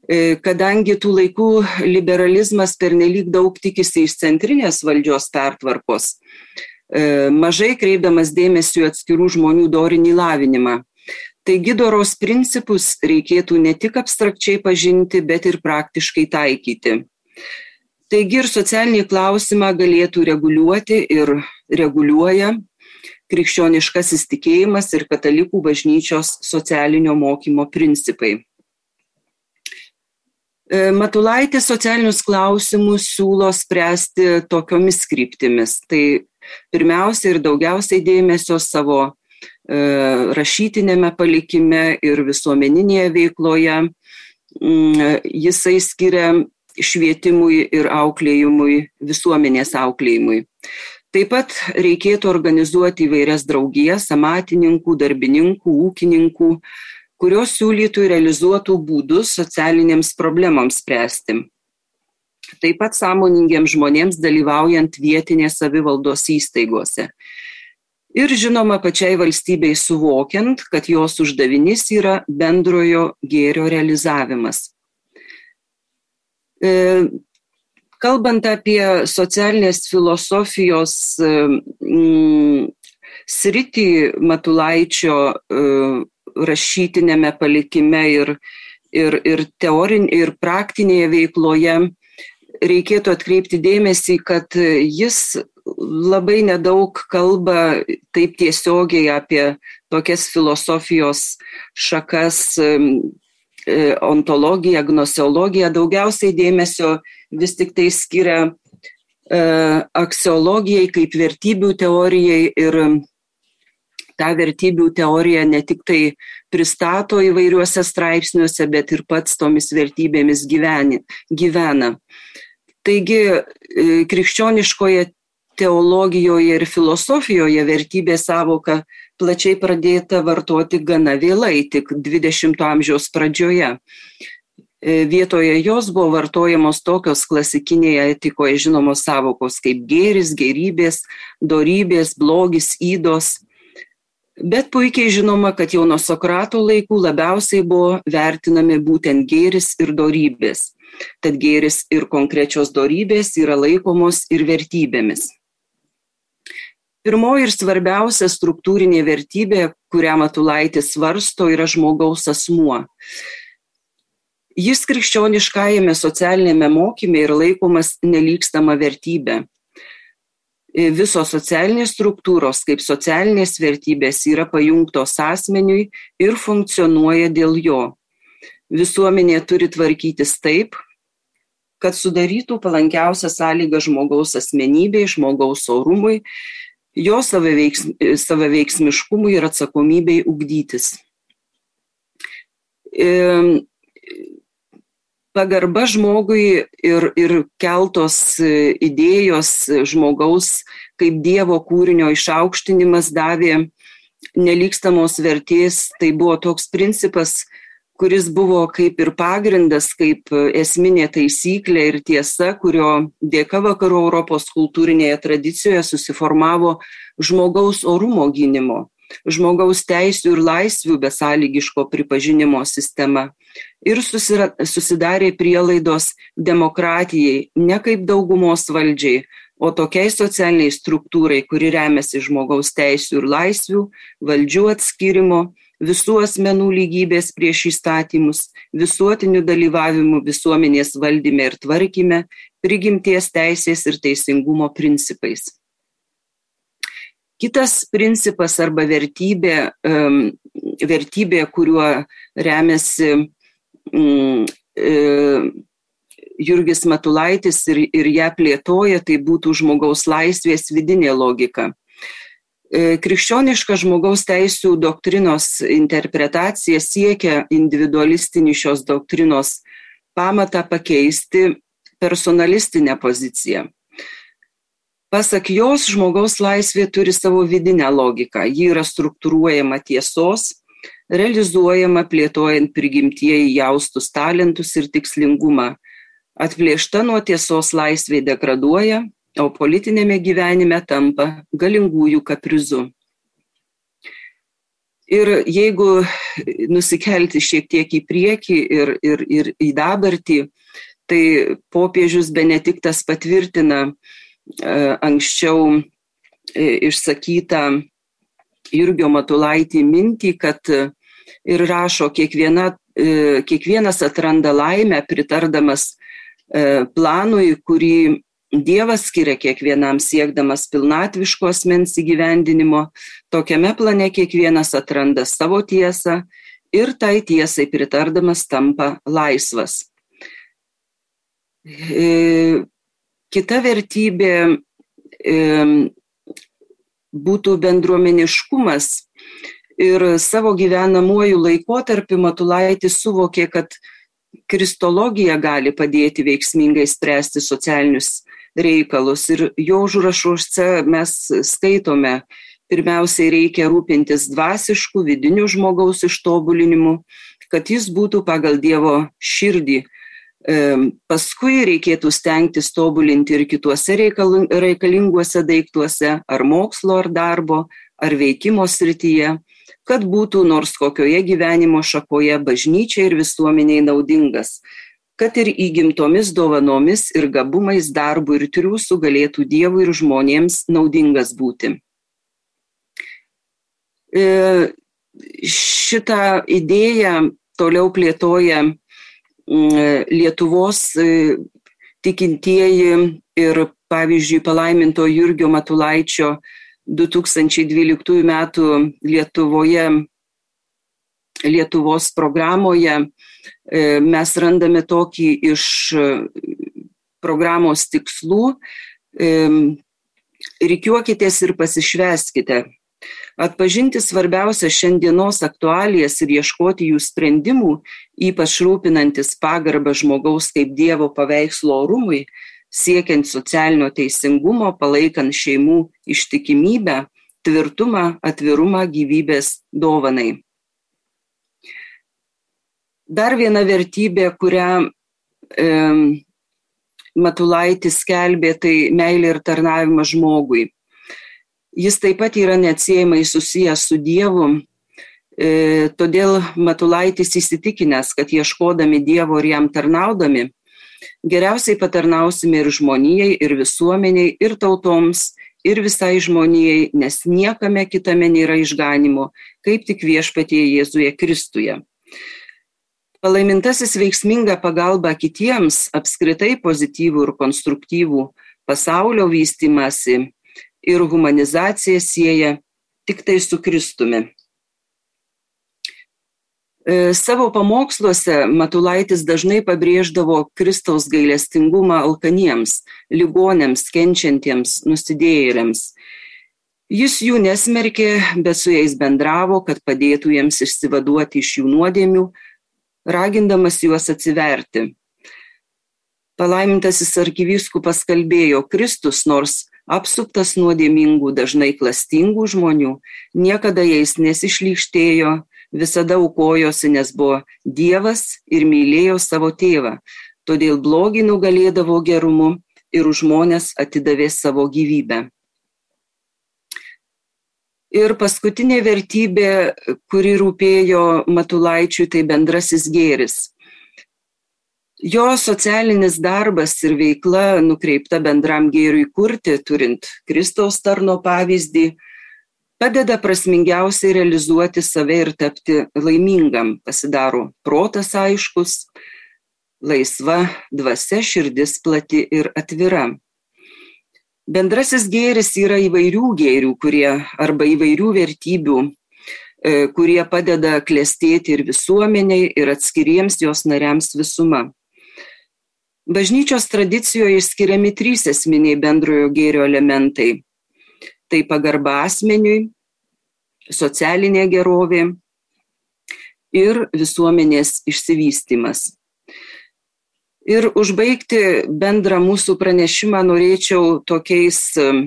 E, 0.04 0.36
kadangi 0.44 0.98
tų 1.00 1.14
laikų 1.18 1.50
liberalizmas 1.88 2.74
pernelyg 2.76 3.30
daug 3.32 3.56
tikisi 3.56 4.04
iš 4.04 4.18
centrinės 4.20 4.82
valdžios 4.84 5.30
pertvarkos, 5.32 6.10
e, 6.92 7.30
mažai 7.32 7.72
kreipdamas 7.80 8.34
dėmesį 8.36 8.90
atskirų 8.90 9.30
žmonių 9.38 9.70
dorinį 9.72 10.12
lavinimą. 10.18 10.82
Taigi 11.44 11.74
doros 11.76 12.14
principus 12.16 12.94
reikėtų 13.04 13.58
ne 13.60 13.74
tik 13.76 13.96
abstrakčiai 14.00 14.60
pažinti, 14.64 15.20
bet 15.20 15.44
ir 15.48 15.60
praktiškai 15.64 16.24
taikyti. 16.32 17.02
Taigi 18.12 18.38
ir 18.40 18.48
socialinį 18.48 19.04
klausimą 19.08 19.72
galėtų 19.76 20.24
reguliuoti 20.28 21.00
ir 21.12 21.34
reguliuoja 21.72 22.54
krikščioniškasis 23.32 24.26
tikėjimas 24.30 24.90
ir 24.96 25.06
katalikų 25.10 25.62
bažnyčios 25.64 26.36
socialinio 26.44 27.14
mokymo 27.18 27.66
principai. 27.72 28.36
E, 30.68 30.90
Matulaitis 30.96 31.68
socialinius 31.68 32.22
klausimus 32.24 33.08
siūlo 33.16 33.50
spręsti 33.52 34.44
tokiomis 34.48 35.04
kryptimis. 35.08 35.78
Tai 35.88 36.04
pirmiausia 36.72 37.34
ir 37.34 37.42
daugiausiai 37.44 38.04
dėmesio 38.04 38.60
savo 38.60 39.14
E, 39.64 39.76
rašytinėme 40.36 41.14
palikime 41.16 41.84
ir 42.04 42.20
visuomeninėje 42.26 43.12
veikloje. 43.14 43.78
Mm, 44.60 45.22
jisai 45.24 45.78
skiria 45.82 46.28
švietimui 46.74 47.62
ir 47.74 47.88
auklėjimui, 47.90 48.76
visuomenės 49.00 49.74
auklėjimui. 49.78 50.44
Taip 51.14 51.30
pat 51.30 51.54
reikėtų 51.78 52.26
organizuoti 52.26 53.06
įvairias 53.06 53.44
draugijas 53.46 54.08
amatininkų, 54.14 54.96
darbininkų, 54.98 55.74
ūkininkų, 55.88 56.50
kurios 57.22 57.54
siūlytų 57.60 58.06
ir 58.06 58.14
realizuotų 58.16 58.78
būdus 58.88 59.36
socialinėms 59.38 60.10
problemams 60.18 60.80
spręsti. 60.82 61.44
Taip 62.60 62.80
pat 62.82 62.98
sąmoningiems 62.98 63.76
žmonėms 63.76 64.18
dalyvaujant 64.20 64.98
vietinės 65.00 65.60
savivaldos 65.62 66.26
įstaigose 66.34 67.08
ir 68.14 68.30
žinoma 68.38 68.78
pačiai 68.82 69.18
valstybei 69.18 69.74
suvokiant, 69.76 70.62
kad 70.70 70.88
jos 70.88 71.18
uždavinys 71.24 71.88
yra 71.96 72.20
bendrojo 72.28 73.12
gėrio 73.26 73.66
realizavimas. 73.70 74.70
E, 76.62 76.70
kalbant 78.04 78.44
apie 78.48 79.06
socialinės 79.08 79.86
filosofijos 79.88 80.94
mm, 81.24 82.68
sritį 83.30 83.88
Matulaičio 84.20 85.16
e, 85.32 85.64
rašytinėme 86.50 87.32
palikime 87.40 88.04
ir, 88.12 88.34
ir, 88.92 89.18
ir, 89.24 89.46
teorin, 89.62 90.06
ir 90.12 90.34
praktinėje 90.42 91.10
veikloje, 91.14 91.76
reikėtų 92.64 93.14
atkreipti 93.14 93.60
dėmesį, 93.62 94.18
kad 94.26 94.56
jis 94.56 95.40
labai 95.64 96.42
nedaug 96.44 96.98
kalba 97.10 97.84
taip 98.12 98.36
tiesiogiai 98.40 99.08
apie 99.14 99.44
tokias 99.92 100.28
filosofijos 100.32 101.38
šakas, 101.72 102.40
e, 102.60 102.70
ontologiją, 104.04 104.82
gnoseologiją, 104.84 105.70
daugiausiai 105.72 106.34
dėmesio 106.36 106.98
vis 107.40 107.56
tik 107.58 107.74
tai 107.76 107.88
skiria 107.92 108.38
e, 108.46 109.40
aksiologijai 110.04 110.88
kaip 110.94 111.16
vertybių 111.18 111.74
teorijai 111.80 112.46
ir 112.50 112.80
tą 114.20 114.30
vertybių 114.38 114.90
teoriją 114.94 115.42
ne 115.48 115.60
tik 115.66 115.82
tai 115.86 116.00
pristato 116.52 117.18
įvairiuose 117.22 117.82
straipsniuose, 117.86 118.68
bet 118.70 118.92
ir 118.94 119.02
pats 119.08 119.38
tomis 119.40 119.72
vertybėmis 119.74 120.46
gyveni, 120.50 121.02
gyvena. 121.30 121.94
Taigi 122.84 123.20
e, 123.26 123.40
krikščioniškoje 124.10 125.08
teologijoje 125.58 126.58
ir 126.58 126.66
filosofijoje 126.66 127.64
vertybė 127.66 128.16
savoka 128.18 128.82
plačiai 129.20 129.56
pradėta 129.60 130.22
vartoti 130.26 130.80
gana 130.82 131.14
vėlai, 131.20 131.68
tik 131.70 131.92
20-ojo 131.94 132.70
amžiaus 132.70 133.10
pradžioje. 133.14 133.76
E, 134.84 135.06
vietoje 135.06 135.62
jos 135.64 135.86
buvo 135.88 136.10
vartojamos 136.12 136.82
tokios 136.84 137.22
klasikinėje 137.24 138.02
etikoje 138.12 138.58
žinomos 138.66 139.00
savokos 139.06 139.54
kaip 139.64 139.78
gėris, 139.88 140.34
gerybės, 140.36 140.98
dorybės, 141.40 142.10
blogis, 142.20 142.74
įdos. 142.84 143.38
Bet 144.36 144.68
puikiai 144.74 145.08
žinoma, 145.14 145.54
kad 145.56 145.72
jau 145.72 145.86
nuo 145.88 145.96
Sokrato 145.96 146.60
laikų 146.60 146.98
labiausiai 147.00 147.64
buvo 147.64 148.02
vertinami 148.04 148.76
būtent 148.76 149.24
gėris 149.30 149.70
ir 149.80 149.94
dorybės. 149.96 150.74
Tad 151.24 151.38
gėris 151.40 151.86
ir 151.88 152.04
konkrečios 152.12 152.68
dorybės 152.74 153.32
yra 153.40 153.56
laikomos 153.56 154.26
ir 154.28 154.44
vertybėmis. 154.44 155.30
Pirmoji 157.08 157.48
ir 157.48 157.54
svarbiausia 157.56 158.28
struktūrinė 158.28 159.00
vertybė, 159.08 159.62
kurią 159.88 160.18
Matulaitis 160.26 160.92
svarsto, 160.92 161.48
yra 161.48 161.64
žmogaus 161.64 162.28
asmuo. 162.28 162.82
Jis 164.54 164.84
krikščioniškajame 164.86 165.96
socialinėme 165.98 166.68
mokymė 166.70 167.24
yra 167.26 167.38
laikomas 167.40 167.96
nelykstama 168.06 168.76
vertybė. 168.78 169.40
Visos 170.74 171.30
socialinės 171.30 171.92
struktūros 171.94 172.64
kaip 172.66 172.80
socialinės 172.82 173.60
vertybės 173.62 174.26
yra 174.30 174.46
pajungtos 174.50 175.14
asmeniui 175.22 175.90
ir 176.22 176.34
funkcionuoja 176.38 177.28
dėl 177.34 177.58
jo. 177.62 177.82
Visuomenė 178.74 179.38
turi 179.46 179.68
tvarkytis 179.70 180.34
taip, 180.42 180.74
kad 181.78 181.94
sudarytų 181.94 182.58
palankiausią 182.62 183.30
sąlygą 183.30 183.80
žmogaus 183.86 184.34
asmenybei, 184.38 185.06
žmogaus 185.10 185.68
orumui 185.70 186.22
jo 186.94 187.22
savaveiksmiškumui 187.22 189.34
ir 189.34 189.44
atsakomybei 189.50 190.22
ugdytis. 190.30 190.94
Pagarba 195.34 195.82
žmogui 195.90 196.64
ir, 196.78 197.08
ir 197.18 197.32
keltos 197.58 198.38
idėjos 198.38 199.50
žmogaus 199.82 200.60
kaip 201.00 201.18
Dievo 201.24 201.58
kūrinio 201.66 202.12
išaukštinimas 202.14 203.10
davė 203.14 203.64
nelykstamos 204.38 205.18
vertės, 205.22 205.88
tai 206.00 206.12
buvo 206.16 206.36
toks 206.40 206.68
principas, 206.72 207.44
kuris 207.98 208.28
buvo 208.34 208.64
kaip 208.74 208.98
ir 209.00 209.12
pagrindas, 209.18 209.92
kaip 209.98 210.32
esminė 210.32 211.06
taisyklė 211.14 211.86
ir 211.90 212.00
tiesa, 212.06 212.52
kurio 212.58 213.10
dėka 213.20 213.62
vakarų 213.64 214.06
Europos 214.08 214.48
kultūrinėje 214.54 215.20
tradicijoje 215.26 215.84
susiformavo 215.90 216.78
žmogaus 217.22 217.84
orumo 217.86 218.26
gynimo, 218.34 218.88
žmogaus 219.26 219.84
teisų 219.86 220.34
ir 220.34 220.42
laisvių 220.48 220.98
besąlygiško 221.06 221.86
pripažinimo 221.92 222.64
sistema. 222.66 223.30
Ir 223.84 224.00
susidarė 224.00 225.34
prielaidos 225.36 226.14
demokratijai 226.36 227.50
ne 227.56 227.78
kaip 227.84 228.06
daugumos 228.08 228.64
valdžiai, 228.72 229.24
o 229.60 229.70
tokiai 229.70 230.10
socialiniai 230.10 230.72
struktūrai, 230.72 231.42
kuri 231.46 231.70
remiasi 231.74 232.22
žmogaus 232.24 232.72
teisų 232.74 233.20
ir 233.20 233.28
laisvių, 233.34 233.82
valdžių 234.24 234.64
atskirimo 234.72 235.40
visų 235.84 236.20
asmenų 236.24 236.70
lygybės 236.74 237.30
prieš 237.36 237.66
įstatymus, 237.72 238.48
visuotiniu 238.72 239.42
dalyvavimu 239.46 240.22
visuomenės 240.24 240.94
valdyme 241.00 241.50
ir 241.50 241.58
tvarkyme, 241.60 242.24
prigimties 242.64 243.30
teisės 243.34 243.84
ir 243.90 244.00
teisingumo 244.02 244.70
principais. 244.74 245.50
Kitas 247.40 247.82
principas 247.90 248.54
arba 248.62 248.86
vertybė, 248.88 249.56
vertybė 250.86 251.42
kuriuo 251.52 251.88
remiasi 252.38 253.10
Jurgis 256.38 256.84
Matulaitis 256.88 257.62
ir, 257.70 257.84
ir 257.94 258.10
ją 258.10 258.30
plėtoja, 258.36 259.00
tai 259.04 259.20
būtų 259.22 259.54
žmogaus 259.60 260.06
laisvės 260.10 260.70
vidinė 260.74 261.12
logika. 261.14 261.70
E, 262.74 262.96
krikščioniška 262.98 263.76
žmogaus 263.78 264.24
teisų 264.26 264.74
doktrinos 264.82 265.60
interpretacija 265.62 266.80
siekia 266.82 267.44
individualistinį 267.54 268.54
šios 268.56 268.82
doktrinos 268.88 269.60
pamatą 270.16 270.64
pakeisti 270.66 271.54
personalistinę 272.02 272.96
poziciją. 272.98 273.68
Pasak 275.14 275.52
jos, 275.54 275.86
žmogaus 275.86 276.40
laisvė 276.42 276.88
turi 276.90 277.12
savo 277.14 277.44
vidinę 277.46 277.86
logiką. 277.94 278.42
Ji 278.50 278.72
yra 278.72 278.82
struktūruojama 278.82 279.78
tiesos, 279.78 280.63
realizuojama 281.10 282.04
plėtojant 282.08 282.72
prigimtieji 282.74 283.54
jaustus 283.56 284.10
talentus 284.14 284.74
ir 284.80 284.88
tikslingumą. 284.92 285.74
Atplėšta 286.34 287.04
nuo 287.06 287.20
tiesos 287.22 287.72
laisvė 287.76 288.22
degraduoja, 288.26 289.04
o 289.38 289.48
politinėme 289.54 290.18
gyvenime 290.22 290.80
tampa 290.86 291.44
galingųjų 291.52 292.22
kaprizu. 292.26 292.88
Ir 295.04 295.30
jeigu 295.46 296.02
nusikelti 296.72 297.42
šiek 297.42 297.68
tiek 297.70 297.92
į 297.92 298.00
priekį 298.08 298.58
ir, 298.78 298.92
ir, 299.04 299.24
ir 299.28 299.50
į 299.60 299.70
dabartį, 299.76 300.38
tai 301.06 301.22
popiežius 301.70 302.30
Benediktas 302.32 303.02
patvirtina 303.04 303.82
e, 303.90 303.92
anksčiau 305.04 305.76
e, 305.76 305.82
išsakytą 306.88 307.64
Jurgio 308.72 309.10
Matulaitį 309.12 309.82
mintį, 309.86 310.34
kad 310.40 310.70
ir 310.70 311.66
rašo, 311.68 312.10
kiekviena, 312.14 312.72
e, 312.96 313.42
kiekvienas 313.46 314.02
atranda 314.06 314.54
laimę 314.54 315.02
pritardamas 315.08 315.94
planui, 316.94 317.56
kurį 317.66 318.20
Dievas 318.54 319.08
skiria 319.08 319.34
kiekvienam 319.40 319.98
siekdamas 319.98 320.68
pilnatviško 320.70 321.48
asmens 321.50 321.96
įgyvendinimo, 321.98 322.84
tokiame 323.32 323.72
plane 323.74 324.10
kiekvienas 324.14 324.74
atranda 324.78 325.24
savo 325.26 325.58
tiesą 325.66 326.20
ir 326.74 326.92
tai 326.98 327.18
tiesai 327.26 327.66
pritardamas 327.70 328.44
tampa 328.46 328.98
laisvas. 329.06 329.88
E, 331.64 332.62
kita 333.34 333.60
vertybė 333.64 334.34
e, 335.18 335.34
būtų 337.14 337.56
bendruomeniškumas 337.62 338.90
ir 339.78 340.04
savo 340.18 340.54
gyvenamuoju 340.58 341.38
laikotarpiu 341.40 342.18
Matulaitis 342.18 342.98
suvokė, 343.02 343.48
kad 343.50 343.76
kristologija 344.50 345.36
gali 345.38 345.72
padėti 345.74 346.24
veiksmingai 346.26 346.86
spręsti 346.90 347.42
socialinius 347.42 348.24
reikalus. 348.58 349.28
Ir 349.30 349.50
jo 349.58 349.84
užrašuose 349.86 350.84
mes 350.86 351.14
skaitome, 351.46 352.20
pirmiausiai 352.70 353.30
reikia 353.34 353.68
rūpintis 353.70 354.28
dvasišku, 354.32 355.04
vidiniu 355.06 355.46
žmogaus 355.50 356.04
ištobulinimu, 356.06 357.00
kad 357.50 357.70
jis 357.70 357.90
būtų 357.94 358.24
pagal 358.26 358.58
Dievo 358.58 358.96
širdį. 359.22 359.84
Paskui 360.44 361.62
reikėtų 361.64 362.10
stengtis 362.12 362.68
tobulinti 362.76 363.32
ir 363.32 363.46
kituose 363.48 363.96
reikalinguose 363.96 365.40
daiktuose, 365.40 366.18
ar 366.20 366.44
mokslo, 366.44 366.98
ar 367.00 367.08
darbo, 367.08 367.60
ar 367.96 368.12
veikimo 368.20 368.66
srityje, 368.68 369.38
kad 369.88 370.04
būtų 370.04 370.42
nors 370.44 370.74
kokioje 370.76 371.22
gyvenimo 371.24 371.80
šakoje 371.80 372.36
bažnyčiai 372.44 373.08
ir 373.08 373.16
visuomeniai 373.16 373.86
naudingas, 373.86 374.58
kad 375.16 375.36
ir 375.40 375.48
įgimtomis 375.48 376.34
dovanomis 376.36 377.08
ir 377.16 377.30
gabumais 377.32 377.88
darbų 377.94 378.40
ir 378.40 378.46
triūsų 378.52 379.00
galėtų 379.00 379.46
Dievui 379.48 379.86
ir 379.86 379.94
žmonėms 379.96 380.66
naudingas 380.68 381.32
būti. 381.38 381.78
E, 384.12 384.26
šitą 385.40 386.44
idėją 386.50 387.30
toliau 387.58 387.88
plėtoja 387.94 388.64
Lietuvos 389.48 390.96
e, 390.96 391.36
tikintieji 392.04 393.20
ir, 393.36 393.60
pavyzdžiui, 393.92 394.40
palaiminto 394.44 395.06
Jurgio 395.06 395.48
Matulaičio 395.52 396.38
2012 396.86 398.22
m. 398.24 398.90
Lietuvoje 399.02 399.86
Lietuvos 401.44 402.10
programoje 402.14 402.94
e, 403.00 404.00
mes 404.00 404.36
randame 404.40 404.84
tokį 404.88 405.28
iš 405.52 405.64
e, 405.92 406.06
programos 407.24 407.88
tikslų. 407.92 408.54
E, 409.20 409.32
Reikiuokitės 410.60 411.40
ir 411.46 411.54
pasišveskite. 411.56 412.64
Atpažinti 413.34 413.98
svarbiausias 413.98 414.72
šiandienos 414.72 415.40
aktualijas 415.42 416.20
ir 416.22 416.36
ieškoti 416.36 416.92
jų 416.92 417.00
sprendimų, 417.02 417.72
ypač 418.28 418.60
rūpinantis 418.62 419.34
pagarbą 419.42 419.94
žmogaus 419.96 420.52
kaip 420.54 420.76
Dievo 420.78 421.08
paveikslo 421.16 421.80
orumui, 421.82 422.24
siekiant 422.70 423.26
socialinio 423.26 423.90
teisingumo, 423.94 424.70
palaikant 424.78 425.34
šeimų 425.34 425.80
ištikimybę, 426.10 427.04
tvirtumą, 427.44 428.04
atvirumą 428.22 428.84
gyvybės 428.94 429.64
dovanai. 429.72 430.44
Dar 433.04 433.34
viena 433.36 433.64
vertybė, 433.66 434.30
kurią 434.38 434.68
e, 435.58 435.66
Matulaitis 437.14 438.00
skelbė, 438.02 438.54
tai 438.58 438.74
meilė 438.94 439.34
ir 439.34 439.42
tarnavimas 439.44 440.14
žmogui. 440.14 440.70
Jis 441.74 441.98
taip 441.98 442.20
pat 442.22 442.36
yra 442.38 442.54
neatsiejamai 442.60 443.24
susijęs 443.26 443.88
su 443.88 443.98
Dievu, 443.98 444.46
e, 445.34 445.90
todėl 445.98 446.38
Matulaitis 446.54 447.34
įsitikinęs, 447.40 448.12
kad 448.14 448.30
ieškodami 448.30 449.00
Dievo 449.02 449.40
ir 449.42 449.50
jam 449.50 449.66
tarnaudami, 449.74 450.52
geriausiai 451.26 451.78
patarnausime 451.80 452.62
ir 452.62 452.70
žmonijai, 452.70 453.32
ir 453.42 453.56
visuomeniai, 453.58 454.36
ir 454.38 454.54
tautoms, 454.60 455.32
ir 455.66 455.80
visai 455.82 456.20
žmonijai, 456.22 456.92
nes 456.94 457.24
niekame 457.26 457.86
kitame 457.90 458.28
nėra 458.30 458.60
išganimo, 458.60 459.32
kaip 459.64 459.88
tik 459.88 460.04
viešpatie 460.06 460.62
Jėzuje 460.76 461.10
Kristuje. 461.18 461.80
Palaimintasis 463.24 463.96
veiksminga 463.96 464.58
pagalba 464.60 465.14
kitiems, 465.16 465.88
apskritai 465.96 466.54
pozityvų 466.60 467.22
ir 467.24 467.34
konstruktyvų 467.40 468.28
pasaulio 468.68 469.26
vystimasi 469.32 470.28
ir 470.86 471.04
humanizacija 471.10 472.00
sieja 472.00 472.56
tik 473.08 473.22
tai 473.24 473.40
su 473.40 473.60
Kristumi. 473.62 474.24
E, 476.84 477.14
savo 477.16 477.48
pamoksluose 477.52 478.42
Matulaitis 478.44 479.22
dažnai 479.24 479.62
pabrėždavo 479.64 480.50
Kristaus 480.52 481.06
gailestingumą 481.08 482.02
alkaniems, 482.04 482.82
ligonėms, 483.08 483.86
kenčiantiems, 483.94 484.82
nusidėjėliams. 484.84 485.86
Jis 486.92 487.22
jų 487.24 487.40
nesmerkė, 487.40 488.10
bet 488.44 488.60
su 488.60 488.74
jais 488.74 488.92
bendravo, 489.00 489.62
kad 489.64 489.80
padėtų 489.88 490.34
jiems 490.36 490.60
išsivaduoti 490.66 491.40
iš 491.40 491.54
jų 491.62 491.70
nuodėmių, 491.72 492.26
ragindamas 493.08 493.80
juos 493.80 494.10
atsiverti. 494.12 494.90
Palaimintasis 496.36 497.16
arkivyskupas 497.22 498.02
kalbėjo, 498.04 498.60
Kristus, 498.68 499.22
nors 499.24 499.62
apsuptas 499.86 500.54
nuodėmingų, 500.56 501.32
dažnai 501.36 501.72
klastingų 501.76 502.46
žmonių, 502.54 502.92
niekada 503.34 503.84
jais 503.84 504.16
nesišlykštėjo, 504.18 505.42
visada 505.74 506.18
aukojosi, 506.20 506.90
nes 506.94 507.12
buvo 507.12 507.42
Dievas 507.64 508.40
ir 508.46 508.64
mylėjo 508.68 509.18
savo 509.18 509.50
tėvą, 509.50 509.98
todėl 510.48 510.80
blogį 510.80 511.24
nugalėdavo 511.28 512.00
gerumu 512.06 512.56
ir 512.94 513.08
už 513.10 513.24
žmonės 513.24 513.72
atidavė 513.80 514.30
savo 514.30 514.66
gyvybę. 514.70 515.28
Ir 517.94 518.16
paskutinė 518.18 518.80
vertybė, 518.82 519.50
kuri 520.10 520.34
rūpėjo 520.40 521.26
Matulaičiui, 521.30 522.08
tai 522.10 522.24
bendrasis 522.26 522.88
gėris. 522.90 523.53
Jo 525.04 525.34
socialinis 525.36 526.14
darbas 526.16 526.78
ir 526.80 526.94
veikla 526.96 527.60
nukreipta 527.60 528.22
bendram 528.24 528.70
gėriui 528.72 529.10
kurti, 529.12 529.58
turint 529.60 530.06
Kristaus 530.24 530.78
tarno 530.80 531.18
pavyzdį, 531.20 531.82
padeda 532.80 533.18
prasmingiausiai 533.20 534.14
realizuoti 534.16 534.80
save 534.80 535.18
ir 535.26 535.30
tapti 535.36 535.82
laimingam, 535.92 536.78
pasidaro 536.80 537.50
protas 537.68 538.14
aiškus, 538.16 538.86
laisva 539.84 540.38
dvasia 540.72 541.20
širdis 541.20 541.74
plati 541.84 542.22
ir 542.24 542.48
atvira. 542.56 543.10
Bendrasis 544.48 545.04
gėris 545.12 545.52
yra 545.60 545.76
įvairių 545.84 546.30
gėrių, 546.40 546.70
kurie 546.80 547.10
arba 547.48 547.68
įvairių 547.68 548.08
vertybių, 548.16 548.78
e, 548.88 549.74
kurie 549.92 550.24
padeda 550.32 550.80
klėstėti 550.80 551.58
ir 551.58 551.66
visuomeniai, 551.68 552.48
ir 552.56 552.72
atskiriems 552.72 553.36
jos 553.44 553.66
nariams 553.68 554.14
visuma. 554.16 554.62
Bažnyčios 556.04 556.66
tradicijoje 556.68 557.38
išskiriami 557.40 557.94
trys 557.96 558.26
esminiai 558.28 558.76
bendrojo 558.76 559.30
gėrio 559.32 559.64
elementai. 559.64 560.44
Tai 561.32 561.40
pagarba 561.48 562.02
asmeniui, 562.04 562.68
socialinė 563.72 564.44
gerovė 564.52 565.06
ir 566.52 566.84
visuomenės 566.92 567.80
išsivystimas. 567.88 568.92
Ir 570.44 570.68
užbaigti 570.76 571.64
bendrą 571.72 572.20
mūsų 572.20 572.58
pranešimą 572.60 573.22
norėčiau 573.24 574.02
tokiais 574.04 574.58
um, 574.76 575.06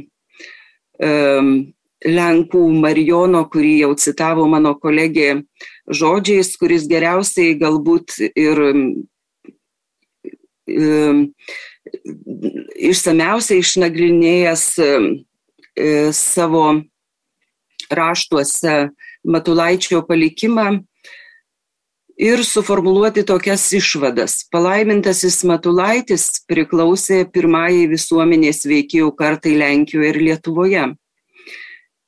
Lenkų 2.08 2.64
Marijono, 2.82 3.44
kurį 3.54 3.76
jau 3.84 3.92
citavo 4.02 4.48
mano 4.50 4.74
kolegė, 4.82 5.44
žodžiais, 5.86 6.56
kuris 6.58 6.90
geriausiai 6.90 7.54
galbūt 7.58 8.18
ir 8.34 8.64
išsameusiai 12.90 13.64
išnagrinėjęs 13.64 14.66
savo 16.18 16.66
raštuose 17.94 18.78
Matulaičio 19.28 20.02
palikimą 20.08 20.68
ir 22.18 22.44
suformuluoti 22.44 23.24
tokias 23.24 23.68
išvadas. 23.78 24.42
Palaimintasis 24.52 25.44
Matulaitis 25.48 26.30
priklausė 26.50 27.24
pirmajai 27.32 27.86
visuomenės 27.92 28.66
veikėjų 28.68 29.12
kartai 29.18 29.58
Lenkijoje 29.60 30.10
ir 30.14 30.22
Lietuvoje. 30.30 30.88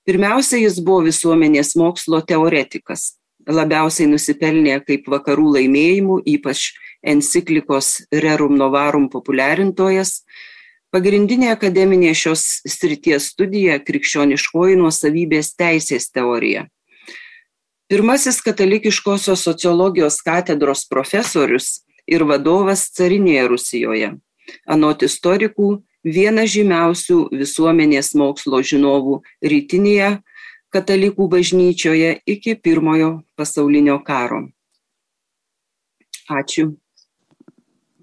Pirmiausia, 0.10 0.58
jis 0.63 0.80
buvo 0.82 1.06
visuomenės 1.06 1.76
mokslo 1.78 2.22
teoretikas. 2.26 3.18
Labiausiai 3.50 4.06
nusipelnė 4.12 4.78
kaip 4.86 5.08
vakarų 5.10 5.56
laimėjimų, 5.56 6.20
ypač 6.38 6.70
enciklikos 7.02 8.06
Rerum 8.14 8.54
Novarum 8.60 9.08
populiarintojas, 9.10 10.22
pagrindinė 10.94 11.54
akademinė 11.56 12.14
šios 12.18 12.62
srities 12.70 13.32
studija 13.34 13.80
krikščioniškoji 13.82 14.78
nuosavybės 14.82 15.56
teisės 15.58 16.10
teorija. 16.14 16.68
Pirmasis 17.90 18.38
katalikiškosios 18.46 19.42
sociologijos 19.48 20.20
katedros 20.22 20.86
profesorius 20.86 21.80
ir 22.06 22.22
vadovas 22.30 22.86
carinėje 22.94 23.48
Rusijoje. 23.50 24.10
Anot 24.70 25.02
istorikų, 25.06 25.80
vienas 26.06 26.52
žymiausių 26.54 27.18
visuomenės 27.34 28.14
mokslo 28.18 28.62
žinovų 28.62 29.24
rytinėje 29.42 30.12
katalikų 30.73 31.27
bažnyčioje 31.34 32.12
iki 32.25 32.55
pirmojo 32.55 33.12
pasaulinio 33.39 33.97
karo. 34.05 34.43
Ačiū 36.29 36.69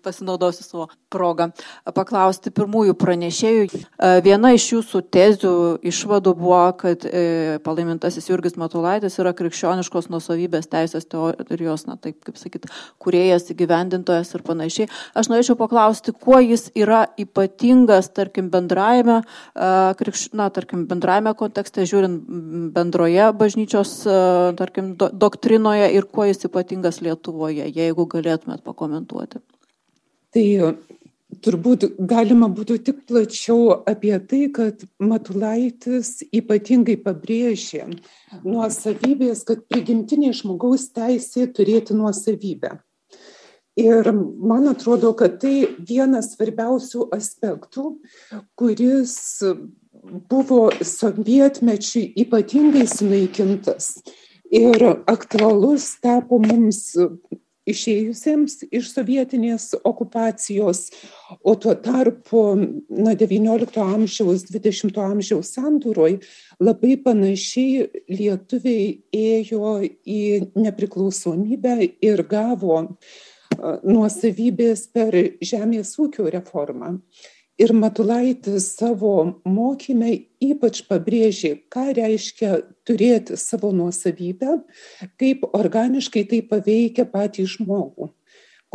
pasinaudosiu 0.06 0.64
savo 0.64 0.86
progą 1.12 1.50
paklausti 1.94 2.52
pirmųjų 2.54 2.94
pranešėjų. 2.98 3.66
E, 3.66 4.10
viena 4.24 4.52
iš 4.56 4.68
jūsų 4.74 5.02
tezių 5.14 5.54
išvadų 5.86 6.34
buvo, 6.38 6.62
kad 6.80 7.06
e, 7.06 7.58
palaimintasis 7.66 8.28
Jurgis 8.30 8.56
Matulaitis 8.60 9.18
yra 9.22 9.34
krikščioniškos 9.36 10.10
nusavybės 10.12 10.70
teisės 10.72 11.08
teorijos, 11.10 11.86
na 11.88 11.98
taip 12.00 12.20
kaip 12.26 12.38
sakyt, 12.40 12.68
kuriejas, 13.02 13.48
įgyvendintojas 13.54 14.34
ir 14.36 14.44
panašiai. 14.46 14.90
Aš 15.18 15.30
norėčiau 15.32 15.58
paklausti, 15.60 16.14
kuo 16.14 16.40
jis 16.42 16.68
yra 16.76 17.06
ypatingas, 17.20 18.10
tarkim, 18.16 18.50
bendrajame, 18.52 19.22
e, 19.54 20.16
na, 20.36 20.50
tarkim, 20.54 20.86
bendrajame 20.90 21.34
kontekste, 21.38 21.86
žiūrint 21.88 22.72
bendroje 22.76 23.30
bažnyčios, 23.36 23.98
tarkim, 24.58 24.94
doktrinoje 24.96 25.90
ir 25.96 26.08
kuo 26.10 26.26
jis 26.28 26.48
ypatingas 26.48 27.02
Lietuvoje, 27.04 27.68
jeigu 27.74 28.06
galėtumėt 28.10 28.64
pakomentuoti. 28.66 29.42
Tai 30.36 30.48
turbūt 31.40 31.86
galima 32.10 32.50
būtų 32.52 32.74
tik 32.84 32.98
plačiau 33.08 33.70
apie 33.88 34.12
tai, 34.28 34.40
kad 34.52 34.82
Matulaitis 35.00 36.18
ypatingai 36.28 36.98
pabrėžė 37.00 37.86
nuosavybės, 38.44 39.46
kad 39.48 39.62
prigimtinė 39.70 40.34
žmogaus 40.36 40.90
teisė 40.92 41.46
turėti 41.56 41.96
nuosavybę. 41.96 42.74
Ir 43.80 44.12
man 44.12 44.68
atrodo, 44.68 45.14
kad 45.16 45.40
tai 45.40 45.70
vienas 45.88 46.34
svarbiausių 46.34 47.08
aspektų, 47.16 47.88
kuris 48.60 49.16
buvo 50.28 50.60
sovietmečiui 50.84 52.10
ypatingai 52.24 52.84
sunaikintas. 52.92 53.94
Ir 54.52 54.84
aktualus 55.08 55.94
tapo 56.04 56.44
mums 56.44 56.92
išėjusiems 57.66 58.60
iš 58.70 58.90
sovietinės 58.94 59.72
okupacijos, 59.86 60.86
o 61.42 61.54
tuo 61.58 61.74
tarpu 61.82 62.42
na, 62.56 63.14
XIX 63.18 63.66
amžiaus, 63.82 64.46
XX 64.50 65.00
amžiaus 65.02 65.52
sandūroj 65.56 66.18
labai 66.62 66.96
panašiai 67.02 67.88
lietuviai 68.10 68.90
ėjo 69.10 69.78
į 69.82 70.22
nepriklausomybę 70.54 71.78
ir 72.06 72.22
gavo 72.30 72.84
nuosavybės 73.86 74.86
per 74.92 75.14
žemės 75.40 75.94
ūkio 76.02 76.28
reformą. 76.32 76.96
Ir 77.56 77.72
Matulaitis 77.72 78.66
savo 78.76 79.40
mokymę 79.48 80.10
ypač 80.44 80.82
pabrėžė, 80.90 81.54
ką 81.72 81.86
reiškia 81.96 82.58
turėti 82.84 83.38
savo 83.40 83.70
nuosavybę, 83.72 84.58
kaip 85.16 85.46
organiškai 85.56 86.26
tai 86.28 86.42
paveikia 86.50 87.08
patį 87.08 87.46
žmogų 87.56 88.10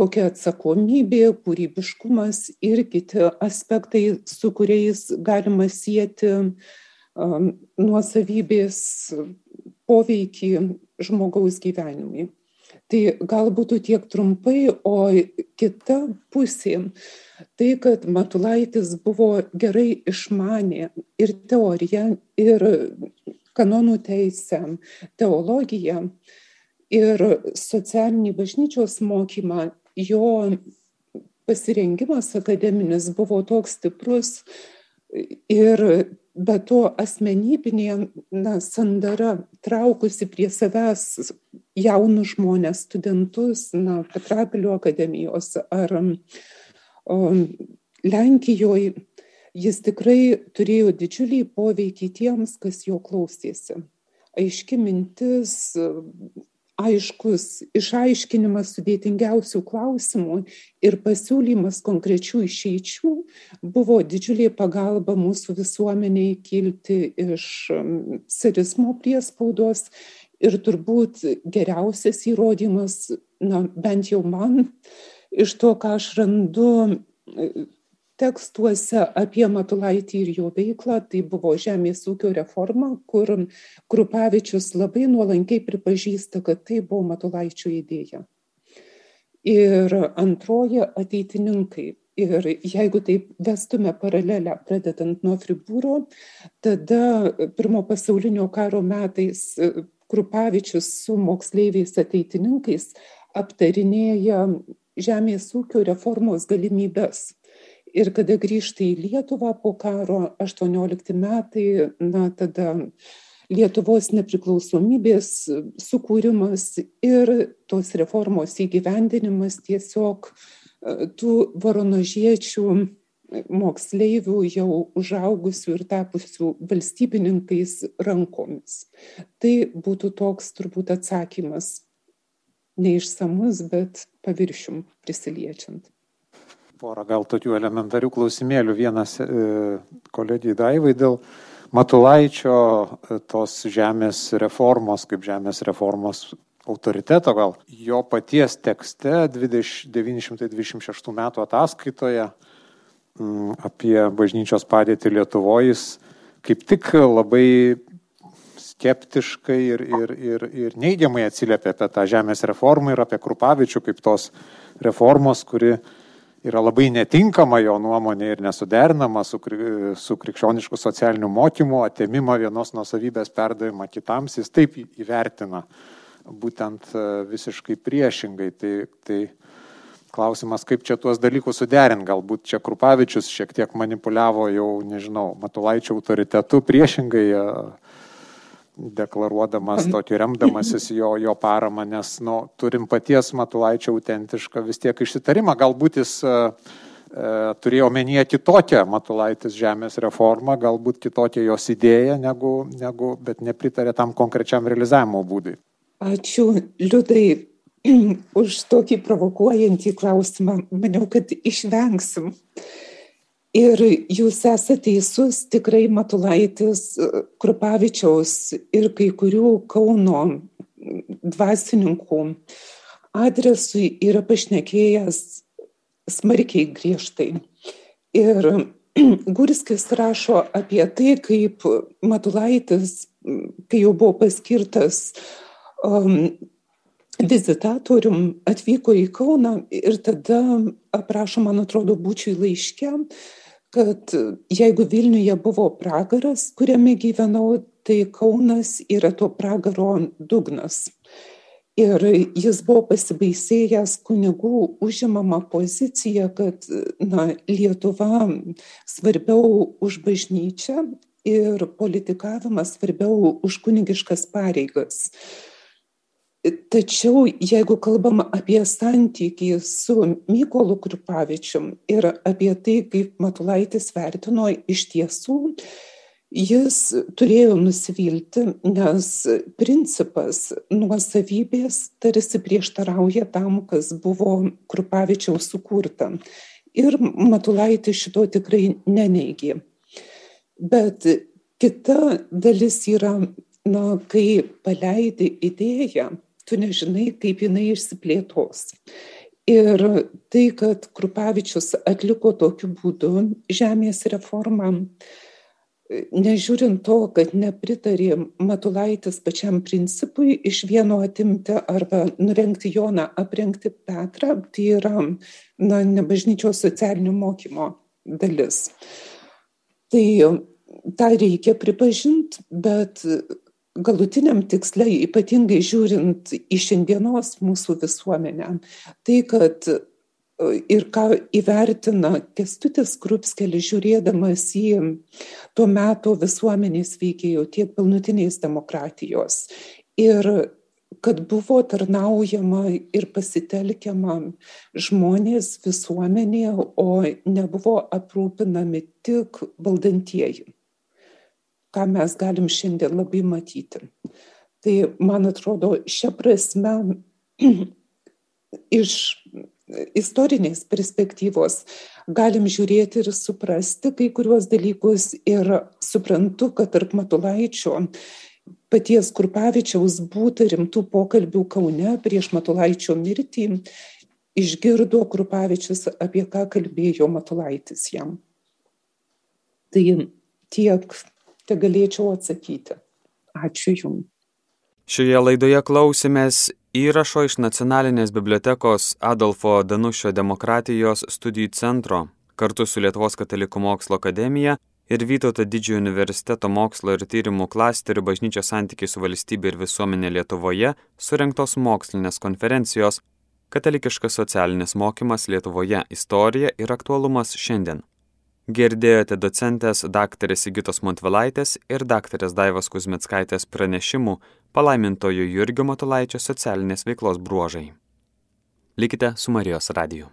kokia 0.02 0.30
atsakomybė, 0.32 1.24
kūrybiškumas 1.46 2.48
ir 2.64 2.84
kiti 2.90 3.28
aspektai, 3.44 4.22
su 4.26 4.52
kuriais 4.56 5.10
galima 5.22 5.68
sieti 5.70 6.32
um, 6.32 7.52
nuosavybės 7.80 8.80
poveikį 9.90 10.52
žmogaus 11.02 11.60
gyvenimui. 11.64 12.30
Tai 12.92 13.02
gal 13.28 13.52
būtų 13.56 13.82
tiek 13.88 14.08
trumpai, 14.12 14.70
o 14.72 15.12
kita 15.60 16.00
pusė, 16.32 16.92
tai 17.60 17.76
kad 17.82 18.06
Matulaitis 18.10 18.96
buvo 19.06 19.34
gerai 19.54 20.02
išmanė 20.10 20.90
ir 21.22 21.34
teoriją, 21.52 22.06
ir 22.40 22.66
kanonų 23.58 23.98
teisę, 24.06 24.62
teologiją, 25.20 26.06
ir 26.92 27.26
socialinį 27.58 28.36
bažnyčios 28.38 29.00
mokymą, 29.06 29.72
jo 29.96 30.58
pasirengimas 31.50 32.34
akademinis 32.40 33.10
buvo 33.16 33.42
toks 33.48 33.78
stiprus 33.80 34.42
ir 35.52 35.84
be 36.36 36.58
to 36.68 36.84
asmenybinė 37.02 37.96
na, 38.32 38.60
sandara 38.64 39.34
traukusi 39.66 40.28
prie 40.32 40.48
savęs 40.52 41.34
jaunus 41.76 42.36
žmonės, 42.36 42.86
studentus, 42.88 43.70
na, 43.76 44.02
Petrapilio 44.14 44.78
akademijos 44.78 45.58
ar 45.68 45.92
o, 46.00 46.06
Lenkijoje, 48.02 48.94
jis 49.58 49.82
tikrai 49.86 50.22
turėjo 50.56 50.94
didžiulį 50.96 51.42
poveikį 51.58 52.08
tiems, 52.22 52.56
kas 52.62 52.86
jo 52.88 53.02
klausėsi. 53.04 53.82
Aiški 54.40 54.78
mintis, 54.80 55.76
aiškus 56.82 57.46
išaiškinimas 57.78 58.74
sudėtingiausių 58.78 59.62
klausimų 59.68 60.38
ir 60.86 60.98
pasiūlymas 61.04 61.82
konkrečių 61.86 62.46
išeičių 62.48 63.14
buvo 63.76 64.00
didžiulė 64.14 64.50
pagalba 64.58 65.16
mūsų 65.20 65.58
visuomeniai 65.60 66.38
kilti 66.46 67.00
iš 67.22 67.46
sarizmo 68.32 68.96
priespaudos 69.04 69.90
ir 70.42 70.58
turbūt 70.66 71.22
geriausias 71.46 72.24
įrodymas, 72.30 73.12
na, 73.44 73.66
bent 73.76 74.10
jau 74.10 74.24
man, 74.26 74.72
iš 75.32 75.56
to, 75.58 75.76
ką 75.80 75.96
aš 75.98 76.12
randu 76.20 76.70
tekstuose 78.22 79.06
apie 79.18 79.48
Matulaitį 79.50 80.20
ir 80.26 80.34
jo 80.38 80.50
veiklą, 80.54 81.00
tai 81.10 81.24
buvo 81.26 81.54
žemės 81.58 82.04
ūkio 82.12 82.34
reforma, 82.36 82.94
kur 83.10 83.32
Krupavičius 83.92 84.74
labai 84.78 85.08
nuolankiai 85.10 85.64
pripažįsta, 85.66 86.44
kad 86.46 86.62
tai 86.68 86.82
buvo 86.82 87.08
Matulaičio 87.14 87.72
idėja. 87.74 88.26
Ir 89.48 89.96
antroji 90.22 90.84
ateitininkai. 90.86 91.96
Ir 92.22 92.46
jeigu 92.68 93.00
taip 93.02 93.30
vestume 93.42 93.94
paralelę, 93.98 94.58
pradedant 94.68 95.24
nuo 95.24 95.38
Fribūro, 95.42 96.04
tada 96.62 97.32
pirmo 97.56 97.82
pasaulinio 97.88 98.50
karo 98.54 98.84
metais 98.86 99.56
Krupavičius 100.12 100.90
su 101.06 101.16
moksleiviais 101.18 101.96
ateitininkais 102.04 102.92
aptarinėja 103.34 104.44
žemės 105.04 105.50
ūkio 105.58 105.84
reformos 105.88 106.48
galimybės 106.50 107.32
ir 107.94 108.12
kada 108.16 108.38
grįžta 108.40 108.86
į 108.86 108.94
Lietuvą 109.06 109.54
po 109.62 109.74
karo 109.80 110.36
18 110.42 111.16
metai, 111.18 111.68
na 112.00 112.30
tada 112.36 112.76
Lietuvos 113.52 114.14
nepriklausomybės 114.16 115.28
sukūrimas 115.84 116.66
ir 117.04 117.32
tos 117.68 117.92
reformos 118.00 118.56
įgyvendinimas 118.64 119.60
tiesiog 119.66 120.30
e, 120.32 121.10
tų 121.20 121.34
varonožiečių 121.60 122.68
moksleivių 123.52 124.38
jau 124.52 124.70
užaugusių 125.00 125.76
ir 125.76 125.84
tapusių 125.92 126.54
valstybininkais 126.72 127.76
rankomis. 128.08 128.86
Tai 129.40 129.54
būtų 129.76 130.12
toks 130.20 130.52
turbūt 130.58 130.92
atsakymas, 130.96 131.82
neišsamus, 132.80 133.64
bet 133.72 134.06
paviršium 134.26 134.86
prisiliečiant 135.06 135.90
porą 136.82 137.06
gal 137.08 137.26
tokių 137.30 137.56
elementarių 137.60 138.10
klausimėlių. 138.14 138.76
Vienas 138.78 139.18
e, 139.22 139.28
kolegijai 140.16 140.58
Daivai 140.58 140.96
dėl 140.98 141.20
Matulaičio 141.76 142.56
e, 142.58 143.20
tos 143.30 143.60
žemės 143.72 144.24
reformos, 144.42 145.06
kaip 145.10 145.24
žemės 145.26 145.62
reformos 145.68 146.32
autoriteto, 146.70 147.34
gal 147.38 147.56
jo 147.68 148.02
paties 148.10 148.58
tekste 148.62 149.28
20, 149.34 149.92
926 149.94 151.14
metų 151.18 151.46
ataskaitoje 151.46 152.26
m, 152.26 152.34
mm, 153.22 153.54
apie 153.70 153.98
bažnyčios 154.18 154.66
padėtį 154.70 155.16
Lietuvoje 155.18 155.72
jis 155.72 155.86
kaip 156.46 156.66
tik 156.66 156.94
labai 156.98 157.78
skeptiškai 158.82 159.60
ir, 159.62 159.82
ir, 159.86 160.12
ir, 160.18 160.46
ir 160.66 160.78
neigiamai 160.80 161.28
atsiliepia 161.28 161.76
apie 161.76 161.90
tą 161.94 162.06
žemės 162.10 162.42
reformą 162.50 162.96
ir 162.96 163.02
apie 163.04 163.20
Krupavičių 163.22 163.82
kaip 163.86 164.00
tos 164.02 164.32
reformos, 164.82 165.44
kuri 165.46 165.76
yra 166.42 166.64
labai 166.64 166.88
netinkama 166.90 167.60
jo 167.62 167.76
nuomonė 167.78 168.32
ir 168.34 168.42
nesuderinama 168.42 169.22
su, 169.28 169.38
su 170.02 170.18
krikščionišku 170.18 170.80
socialiniu 170.82 171.30
mokymu, 171.30 171.84
atėmimą 171.86 172.40
vienos 172.42 172.74
nusavybės 172.74 173.30
perdavimą 173.36 173.86
kitams, 173.92 174.40
jis 174.40 174.50
taip 174.50 174.80
įvertina, 174.82 175.62
būtent 176.26 176.90
e, 176.96 177.06
visiškai 177.30 177.78
priešingai. 177.78 178.50
Tai, 178.58 178.74
tai 179.06 179.20
klausimas, 180.12 180.66
kaip 180.66 180.82
čia 180.88 180.98
tuos 180.98 181.22
dalykus 181.22 181.62
suderinti, 181.62 182.10
galbūt 182.10 182.50
čia 182.50 182.62
Krupavičius 182.64 183.30
šiek 183.30 183.54
tiek 183.54 183.78
manipuliavo 183.78 184.50
jau, 184.50 184.72
nežinau, 184.82 185.36
Matulaičio 185.40 186.00
autoritetu 186.00 186.64
priešingai 186.66 187.28
e, 187.30 187.46
deklaruodamas 188.98 189.88
tokį 189.92 190.20
remdamasis 190.22 190.90
jo, 190.96 191.14
jo 191.22 191.34
paramą, 191.40 191.86
nes 191.88 192.16
nu, 192.24 192.38
turim 192.60 192.88
paties 192.90 193.32
Matulaičio 193.38 193.94
autentišką 193.96 194.64
vis 194.66 194.82
tiek 194.82 195.04
išsitarimą. 195.06 195.56
Galbūt 195.60 196.00
jis 196.02 196.16
e, 196.26 196.34
e, 196.34 197.32
turėjo 197.64 197.90
omenyje 197.92 198.26
kitokią 198.34 198.84
Matulaitis 198.90 199.56
žemės 199.58 200.00
reformą, 200.04 200.58
galbūt 200.62 201.02
kitokią 201.06 201.46
jos 201.50 201.70
idėją, 201.76 202.18
negu, 202.22 202.56
negu, 202.82 203.14
bet 203.22 203.44
nepritarė 203.46 203.96
tam 203.98 204.16
konkrečiam 204.18 204.68
realizavimo 204.68 205.24
būdui. 205.28 205.58
Ačiū, 206.02 206.48
Liudai, 206.82 207.26
už 208.42 208.64
tokį 208.72 209.02
provokuojantį 209.06 209.94
klausimą. 209.98 210.62
Maniau, 210.74 211.06
kad 211.12 211.30
išvengsim. 211.32 212.34
Ir 213.58 213.82
jūs 214.08 214.38
esate 214.48 214.78
teisus, 214.86 215.42
tikrai 215.52 215.84
Matulaitis, 215.92 216.96
Krupavičiaus 217.42 218.54
ir 218.72 218.88
kai 218.96 219.10
kurių 219.12 219.58
Kauno 219.72 220.22
dvasininkų 220.80 222.22
adresui 223.12 223.90
yra 224.08 224.22
pašnekėjęs 224.24 225.20
smarkiai 226.12 226.70
griežtai. 226.78 227.34
Ir 228.16 228.48
Gurskis 229.38 229.88
rašo 230.00 230.46
apie 230.56 230.86
tai, 230.96 231.18
kaip 231.20 231.68
Matulaitis, 232.08 233.10
kai 233.68 233.84
jau 233.84 233.92
buvo 233.92 234.16
paskirtas 234.24 235.12
um, 235.84 236.32
vizitatorium, 237.20 238.42
atvyko 238.48 238.96
į 238.98 239.06
Kauną 239.14 239.54
ir 239.76 240.00
tada 240.04 240.42
aprašo, 240.96 241.44
man 241.44 241.62
atrodo, 241.64 241.96
būčiai 242.00 242.36
laiškė, 242.40 242.96
kad 243.72 244.12
jeigu 244.52 244.86
Vilniuje 244.92 245.36
buvo 245.36 245.70
pragaras, 245.80 246.50
kuriame 246.56 246.96
gyvenau, 247.00 247.62
tai 247.88 248.04
Kaunas 248.12 248.82
yra 248.92 249.12
to 249.16 249.30
pragaro 249.34 249.96
dugnas. 250.20 250.90
Ir 251.80 252.04
jis 252.36 252.60
buvo 252.68 252.84
pasibaisėjęs 252.90 253.96
kunigų 254.06 254.66
užimama 254.84 255.40
pozicija, 255.54 256.28
kad 256.36 256.68
na, 257.00 257.32
Lietuva 257.48 258.28
svarbiau 258.86 259.72
už 259.80 260.02
bažnyčią 260.04 260.84
ir 261.26 261.64
politikavimas 261.80 262.76
svarbiau 262.76 263.40
už 263.42 263.62
kunigiškas 263.64 264.28
pareigas. 264.34 265.08
Tačiau 266.42 267.28
jeigu 267.38 267.76
kalbam 267.78 268.24
apie 268.24 268.64
santykį 268.66 269.50
su 269.62 269.94
Mykolu 270.26 270.80
Krupavičium 270.82 271.68
ir 271.86 272.08
apie 272.26 272.50
tai, 272.66 272.78
kaip 272.90 273.20
Matulaitis 273.22 273.92
vertino 273.94 274.48
iš 274.50 274.88
tiesų, 274.90 275.36
jis 276.34 276.78
turėjo 277.20 277.60
nusivilti, 277.60 278.48
nes 278.66 279.10
principas 279.62 280.40
nuosavybės 280.74 281.78
tarsi 282.02 282.42
prieštarauja 282.42 283.28
tam, 283.30 283.62
kas 283.70 283.92
buvo 284.02 284.40
Krupavičiaus 284.66 285.52
sukurta. 285.54 286.10
Ir 286.74 286.98
Matulaitis 286.98 288.02
šito 288.02 288.26
tikrai 288.34 288.80
neneigė. 288.90 289.60
Bet 290.58 291.06
kita 291.62 292.18
dalis 292.34 292.82
yra, 292.90 293.14
na, 293.70 293.86
kai 294.10 294.42
paleidi 294.66 295.30
idėją, 295.46 296.10
tu 296.52 296.60
nežinai, 296.60 297.10
kaip 297.16 297.42
jinai 297.48 297.72
išsiplėtos. 297.72 298.68
Ir 299.50 299.82
tai, 300.32 300.46
kad 300.58 300.86
Krupavičius 300.96 301.74
atliko 301.90 302.36
tokiu 302.38 302.70
būdu 302.78 303.12
žemės 303.52 304.04
reformą, 304.14 304.70
nežiūrint 305.92 306.84
to, 306.86 306.98
kad 307.16 307.34
nepritarė 307.36 308.16
Matulaitis 308.40 309.20
pačiam 309.26 309.60
principui 309.66 310.38
iš 310.48 310.64
vieno 310.70 311.02
atimti 311.04 311.58
arba 311.60 312.06
nurengti 312.20 312.72
Joną, 312.72 313.10
aprengti 313.20 313.74
Petrą, 313.74 314.38
tai 314.54 314.68
yra 314.78 314.94
na, 315.02 315.82
nebažnyčios 315.84 316.62
socialinio 316.64 317.14
mokymo 317.16 317.74
dalis. 318.06 318.70
Tai 319.92 320.06
tą 320.98 321.12
reikia 321.18 321.58
pripažinti, 321.60 322.46
bet 322.50 323.04
galutiniam 323.80 324.42
tiksle, 324.52 324.88
ypatingai 325.08 325.62
žiūrint 325.64 326.34
į 326.36 326.60
šiandienos 326.60 327.38
mūsų 327.44 327.78
visuomenę, 327.84 328.50
tai 329.08 329.22
kad 329.30 329.68
e, 329.72 329.78
ir 330.76 330.88
ką 330.92 331.06
įvertina 331.38 332.18
Kestutis 332.36 332.98
Krupskelis 333.02 333.70
žiūrėdamas 333.70 334.48
į 334.60 334.68
tuo 335.56 335.70
metu 335.72 336.18
visuomenės 336.20 336.98
veikėjų 337.02 337.46
tiek 337.56 337.76
pilnutinės 337.78 338.42
demokratijos 338.44 339.46
ir 340.00 340.28
kad 341.02 341.22
buvo 341.32 341.62
tarnaujama 341.64 342.66
ir 342.70 343.06
pasitelkiama 343.16 344.18
žmonės 344.76 345.54
visuomenėje, 345.64 346.52
o 346.60 346.90
nebuvo 347.26 347.78
aprūpinami 347.96 348.84
tik 349.06 349.40
valdantieji 349.56 350.52
ką 351.76 351.88
mes 351.92 352.16
galim 352.20 352.50
šiandien 352.52 352.96
labai 352.98 353.24
matyti. 353.26 353.88
Tai 354.62 354.76
man 355.02 355.26
atrodo, 355.30 355.74
šia 355.90 356.12
prasme 356.14 356.76
iš 358.82 358.96
istorinės 359.98 360.66
perspektyvos 360.70 361.62
galim 362.12 362.48
žiūrėti 362.52 363.02
ir 363.02 363.12
suprasti 363.16 363.94
kai 363.96 364.10
kuriuos 364.14 364.50
dalykus 364.52 365.14
ir 365.26 365.48
suprantu, 365.84 366.52
kad 366.58 366.74
tarp 366.74 366.94
Matulaičio 366.98 367.78
paties 368.72 369.12
Kurpavičiaus 369.16 370.00
būtų 370.12 370.50
rimtų 370.54 370.86
pokalbių 370.92 371.46
Kaune 371.52 371.96
prieš 372.04 372.32
Matulaičio 372.36 372.96
mirtį, 373.00 373.48
išgirdo 374.40 375.04
Kurpavičius, 375.12 375.88
apie 376.02 376.26
ką 376.28 376.46
kalbėjo 376.52 377.08
Matulaitis 377.12 377.90
jam. 377.94 378.18
Tai 379.72 379.86
tiek 380.52 380.96
te 381.52 381.60
galėčiau 381.60 382.14
atsakyti. 382.16 382.80
Ačiū 383.36 383.76
Jums. 383.76 384.08
Šioje 384.92 385.20
laidoje 385.24 385.62
klausimės 385.68 386.50
įrašo 386.76 387.26
iš 387.28 387.38
Nacionalinės 387.44 388.12
bibliotekos 388.16 388.96
Adolfo 389.00 389.62
Danušio 389.64 390.12
demokratijos 390.16 391.06
studijų 391.12 391.52
centro 391.56 392.02
kartu 392.40 392.66
su 392.66 392.82
Lietuvos 392.82 393.16
katalikų 393.20 393.62
mokslo 393.62 394.00
akademija 394.00 394.58
ir 394.92 395.06
Vytauto 395.08 395.46
didžiojo 395.46 395.80
universiteto 395.84 396.50
mokslo 396.50 396.96
ir 396.98 397.06
tyrimų 397.14 397.48
klasterių 397.54 398.04
bažnyčios 398.10 398.50
santykiai 398.52 398.90
su 398.90 399.04
valstybė 399.04 399.54
ir 399.54 399.60
visuomenė 399.62 400.12
Lietuvoje 400.18 400.74
surinktos 400.98 401.56
mokslinės 401.70 402.20
konferencijos 402.24 403.00
Katalikiškas 403.52 404.16
socialinis 404.16 404.76
mokymas 404.80 405.28
Lietuvoje- 405.28 405.84
istorija 405.98 406.50
ir 406.58 406.72
aktualumas 406.72 407.36
šiandien. 407.36 407.84
Girdėjote 408.50 409.20
docentės 409.22 409.84
daktarės 409.86 410.48
Sigitos 410.48 410.82
Montvilaitės 410.82 411.60
ir 411.70 411.86
daktarės 411.86 412.34
Daivos 412.34 412.72
Kuzmetskaitės 412.74 413.46
pranešimų 413.46 414.16
palaimintojo 414.52 415.28
Jurgio 415.30 415.68
Matulaičio 415.70 416.20
socialinės 416.20 416.88
veiklos 416.90 417.22
bruožai. 417.22 417.68
Likite 418.78 419.14
su 419.16 419.32
Marijos 419.32 419.70
radiju. 419.78 420.10